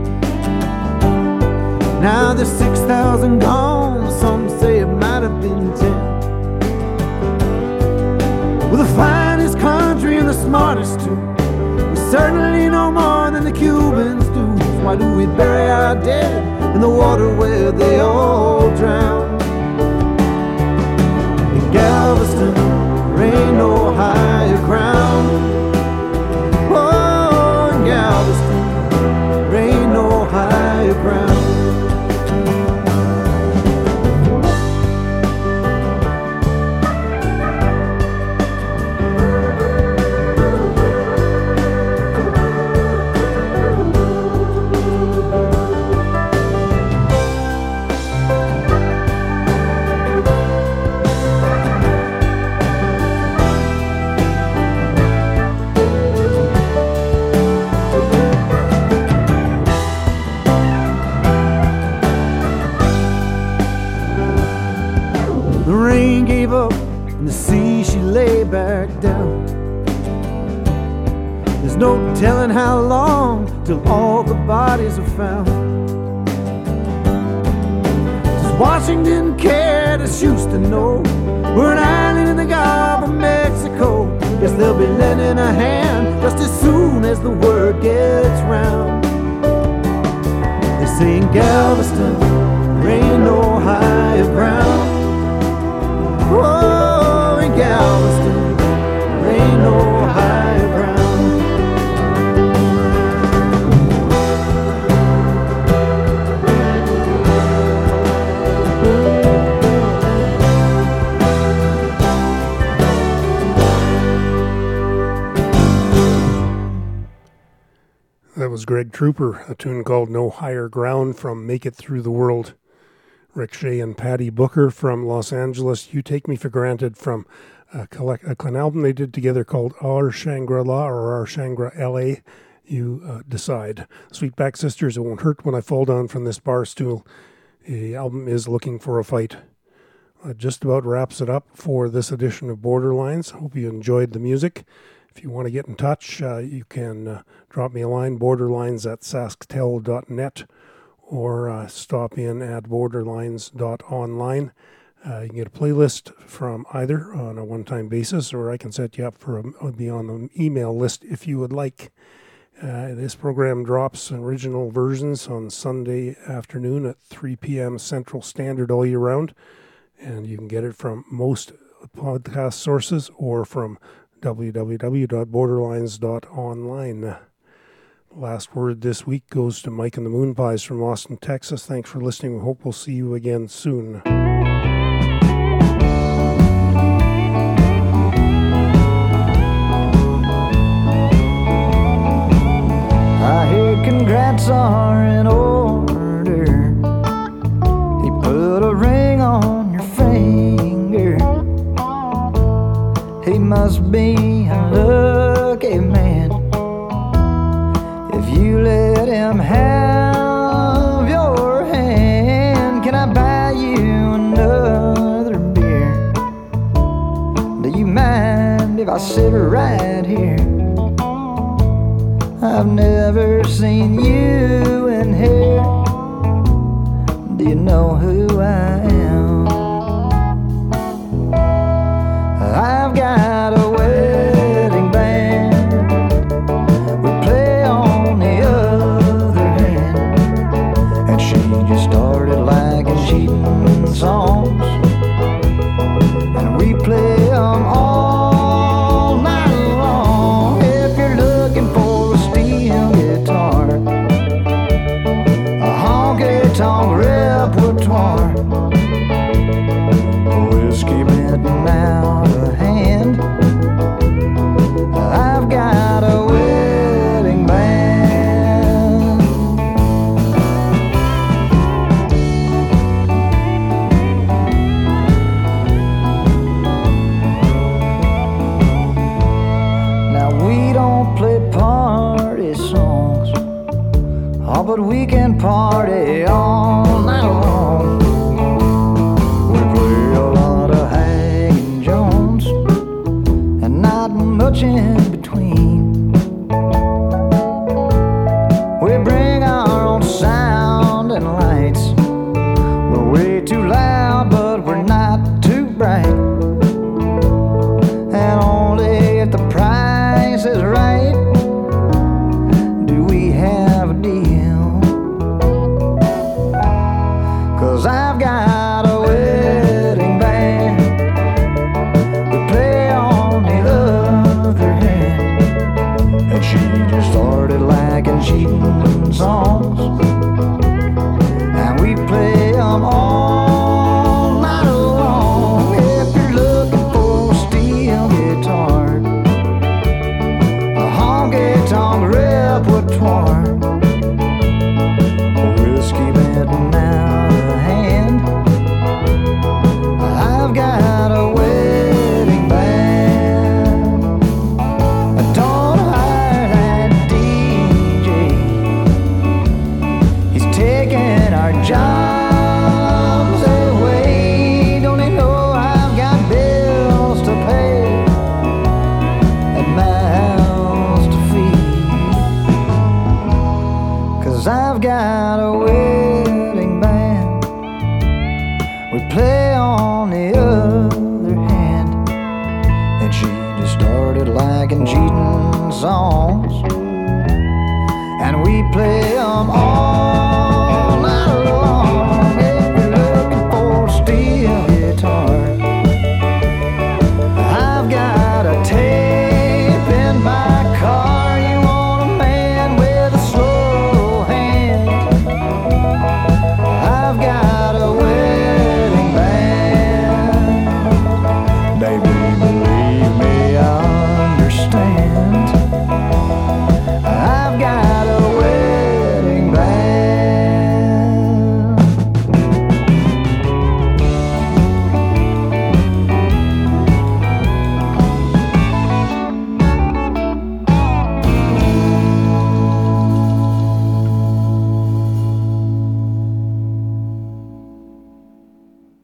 Now 2.00 2.32
there's 2.32 2.48
6,000 2.48 3.40
gone, 3.40 4.10
some 4.10 4.48
say 4.58 4.78
it 4.78 4.86
might 4.86 5.22
have 5.22 5.38
been 5.42 5.70
10. 5.76 6.20
We're 8.70 8.78
the 8.78 8.92
finest 8.96 9.58
country 9.58 10.16
and 10.16 10.26
the 10.26 10.32
smartest 10.32 11.00
too. 11.00 11.14
We 11.90 11.96
certainly 12.10 12.70
know 12.70 12.90
more 12.90 13.30
than 13.30 13.44
the 13.44 13.52
Cubans 13.52 14.24
do. 14.28 14.46
Why 14.82 14.96
do 14.96 15.14
we 15.14 15.26
bury 15.26 15.70
our 15.70 15.94
dead 15.94 16.74
in 16.74 16.80
the 16.80 16.88
water 16.88 17.36
where 17.36 17.70
they 17.70 18.00
all 18.00 18.74
drown? 18.76 19.19
Bodies 74.90 74.98
are 74.98 75.16
found. 75.16 76.26
Does 78.24 78.58
Washington 78.58 79.36
care? 79.38 79.98
Does 79.98 80.20
Houston 80.20 80.70
know? 80.70 81.02
We're 81.56 81.72
an 81.72 81.78
island 81.78 82.28
in 82.30 82.36
the 82.36 82.46
Gulf 82.46 83.04
of 83.04 83.14
Mexico. 83.14 84.18
Guess 84.40 84.52
they'll 84.52 84.78
be 84.78 84.86
lending 84.86 85.38
a 85.38 85.52
hand 85.52 86.22
just 86.22 86.36
as 86.36 86.60
soon 86.60 87.04
as 87.04 87.20
the 87.20 87.30
word 87.30 87.82
gets 87.82 88.40
round. 88.42 89.04
They 90.98 91.16
in 91.16 91.32
Galveston, 91.32 92.20
there 92.82 92.90
ain't 92.90 93.24
no 93.24 93.58
higher 93.58 94.24
ground. 94.24 94.90
Oh, 96.30 97.38
in 97.42 97.56
Galveston, 97.56 98.19
was 118.60 118.66
Greg 118.66 118.92
Trooper, 118.92 119.42
a 119.48 119.54
tune 119.54 119.82
called 119.84 120.10
No 120.10 120.28
Higher 120.28 120.68
Ground 120.68 121.16
from 121.16 121.46
Make 121.46 121.64
It 121.64 121.74
Through 121.74 122.02
the 122.02 122.10
World. 122.10 122.52
Rick 123.32 123.54
Shea 123.54 123.80
and 123.80 123.96
Patty 123.96 124.28
Booker 124.28 124.70
from 124.70 125.06
Los 125.06 125.32
Angeles. 125.32 125.94
You 125.94 126.02
Take 126.02 126.28
Me 126.28 126.36
for 126.36 126.50
Granted 126.50 126.98
from 126.98 127.24
a, 127.72 127.86
collect, 127.86 128.22
a, 128.24 128.36
an 128.46 128.56
album 128.56 128.82
they 128.82 128.92
did 128.92 129.14
together 129.14 129.44
called 129.44 129.72
Our 129.80 130.10
Shangri 130.10 130.62
La 130.62 130.86
or 130.86 131.14
Our 131.14 131.24
Shangri 131.24 131.70
LA. 131.74 132.20
You 132.66 133.02
uh, 133.08 133.22
decide. 133.26 133.86
Sweetback 134.12 134.58
Sisters, 134.58 134.98
It 134.98 135.00
Won't 135.00 135.22
Hurt 135.22 135.42
When 135.42 135.54
I 135.54 135.62
Fall 135.62 135.86
Down 135.86 136.06
from 136.06 136.26
This 136.26 136.38
Bar 136.38 136.66
Stool. 136.66 137.06
The 137.66 137.96
album 137.96 138.28
is 138.28 138.46
Looking 138.46 138.78
for 138.78 138.98
a 138.98 139.04
Fight. 139.04 139.38
Uh, 140.22 140.34
just 140.34 140.62
about 140.64 140.84
wraps 140.84 141.22
it 141.22 141.30
up 141.30 141.46
for 141.54 141.88
this 141.88 142.12
edition 142.12 142.50
of 142.50 142.58
Borderlines. 142.58 143.30
Hope 143.30 143.56
you 143.56 143.70
enjoyed 143.70 144.12
the 144.12 144.18
music. 144.18 144.64
If 145.08 145.22
you 145.22 145.30
want 145.30 145.46
to 145.46 145.50
get 145.50 145.66
in 145.66 145.76
touch, 145.76 146.20
uh, 146.20 146.38
you 146.38 146.64
can 146.68 147.08
uh, 147.08 147.22
drop 147.50 147.72
me 147.72 147.82
a 147.82 147.88
line, 147.88 148.18
borderlines 148.18 148.90
at 148.90 149.00
sasktel.net, 149.00 150.44
or 151.02 151.50
uh, 151.50 151.66
stop 151.66 152.16
in 152.16 152.40
at 152.40 152.64
borderlines.online. 152.64 154.52
Uh, 155.04 155.20
you 155.20 155.28
can 155.28 155.36
get 155.36 155.46
a 155.46 155.50
playlist 155.50 156.14
from 156.20 156.64
either 156.72 157.12
on 157.12 157.36
a 157.38 157.44
one 157.44 157.64
time 157.64 157.88
basis, 157.88 158.32
or 158.32 158.50
I 158.50 158.56
can 158.56 158.70
set 158.70 158.96
you 158.96 159.06
up 159.06 159.18
for 159.18 159.38
a, 159.38 159.72
be 159.72 159.90
on 159.90 160.06
the 160.06 160.28
email 160.38 160.76
list 160.76 161.04
if 161.04 161.26
you 161.26 161.38
would 161.38 161.52
like. 161.52 161.90
Uh, 162.62 162.94
this 162.94 163.14
program 163.14 163.64
drops 163.64 164.12
original 164.12 164.70
versions 164.70 165.26
on 165.26 165.48
Sunday 165.48 166.14
afternoon 166.28 166.84
at 166.84 167.00
3 167.00 167.36
p.m. 167.36 167.78
Central 167.78 168.20
Standard 168.20 168.70
all 168.70 168.84
year 168.84 168.98
round, 168.98 169.34
and 169.98 170.26
you 170.26 170.36
can 170.36 170.46
get 170.46 170.64
it 170.64 170.76
from 170.76 171.06
most 171.10 171.52
podcast 171.96 172.52
sources 172.54 173.10
or 173.16 173.46
from 173.46 173.78
www.borderlines.online. 174.20 177.16
Last 178.16 178.56
word 178.56 178.80
this 178.80 179.06
week 179.06 179.30
goes 179.30 179.62
to 179.62 179.70
Mike 179.70 179.96
and 179.96 180.04
the 180.04 180.10
Moonpies 180.10 180.66
from 180.66 180.82
Austin, 180.82 181.16
Texas. 181.16 181.64
Thanks 181.64 181.88
for 181.88 182.00
listening. 182.00 182.38
We 182.38 182.40
hope 182.42 182.64
we'll 182.64 182.72
see 182.72 182.94
you 182.94 183.14
again 183.14 183.46
soon. 183.46 184.02
I 193.22 193.46
hear 193.48 193.76
congrats 193.84 194.48
are 194.48 195.04
in 195.06 195.28
order. 195.28 196.70
He 198.02 198.10
put 198.24 198.64
a 198.68 198.74
ring 198.74 199.20
on 199.20 199.72
your 199.72 199.82
finger. 199.82 201.16
He 203.24 203.38
must 203.38 203.88
be 203.92 204.48
a 204.48 204.70
lucky 204.72 205.78
him 209.10 209.38
have 209.40 211.08
your 211.08 211.64
hand, 211.64 212.84
can 212.84 212.94
I 212.94 213.12
buy 213.12 213.50
you 213.50 214.14
another 214.14 215.36
beer? 215.36 215.92
Do 217.62 217.68
you 217.76 217.86
mind 217.86 218.78
if 218.78 218.88
I 218.88 218.98
sit 218.98 219.30
right 219.30 220.06
here? 220.06 220.38
I've 222.40 222.66
never 222.66 223.42
seen 223.44 223.98
you 223.98 224.86
in 224.86 225.12
here. 225.12 225.60
Do 227.36 227.44
you 227.48 227.56
know 227.56 227.96
who 227.96 228.38
I 228.38 228.78
am? 228.78 229.48
I've 232.54 232.94
got 232.94 233.58
a 233.58 233.69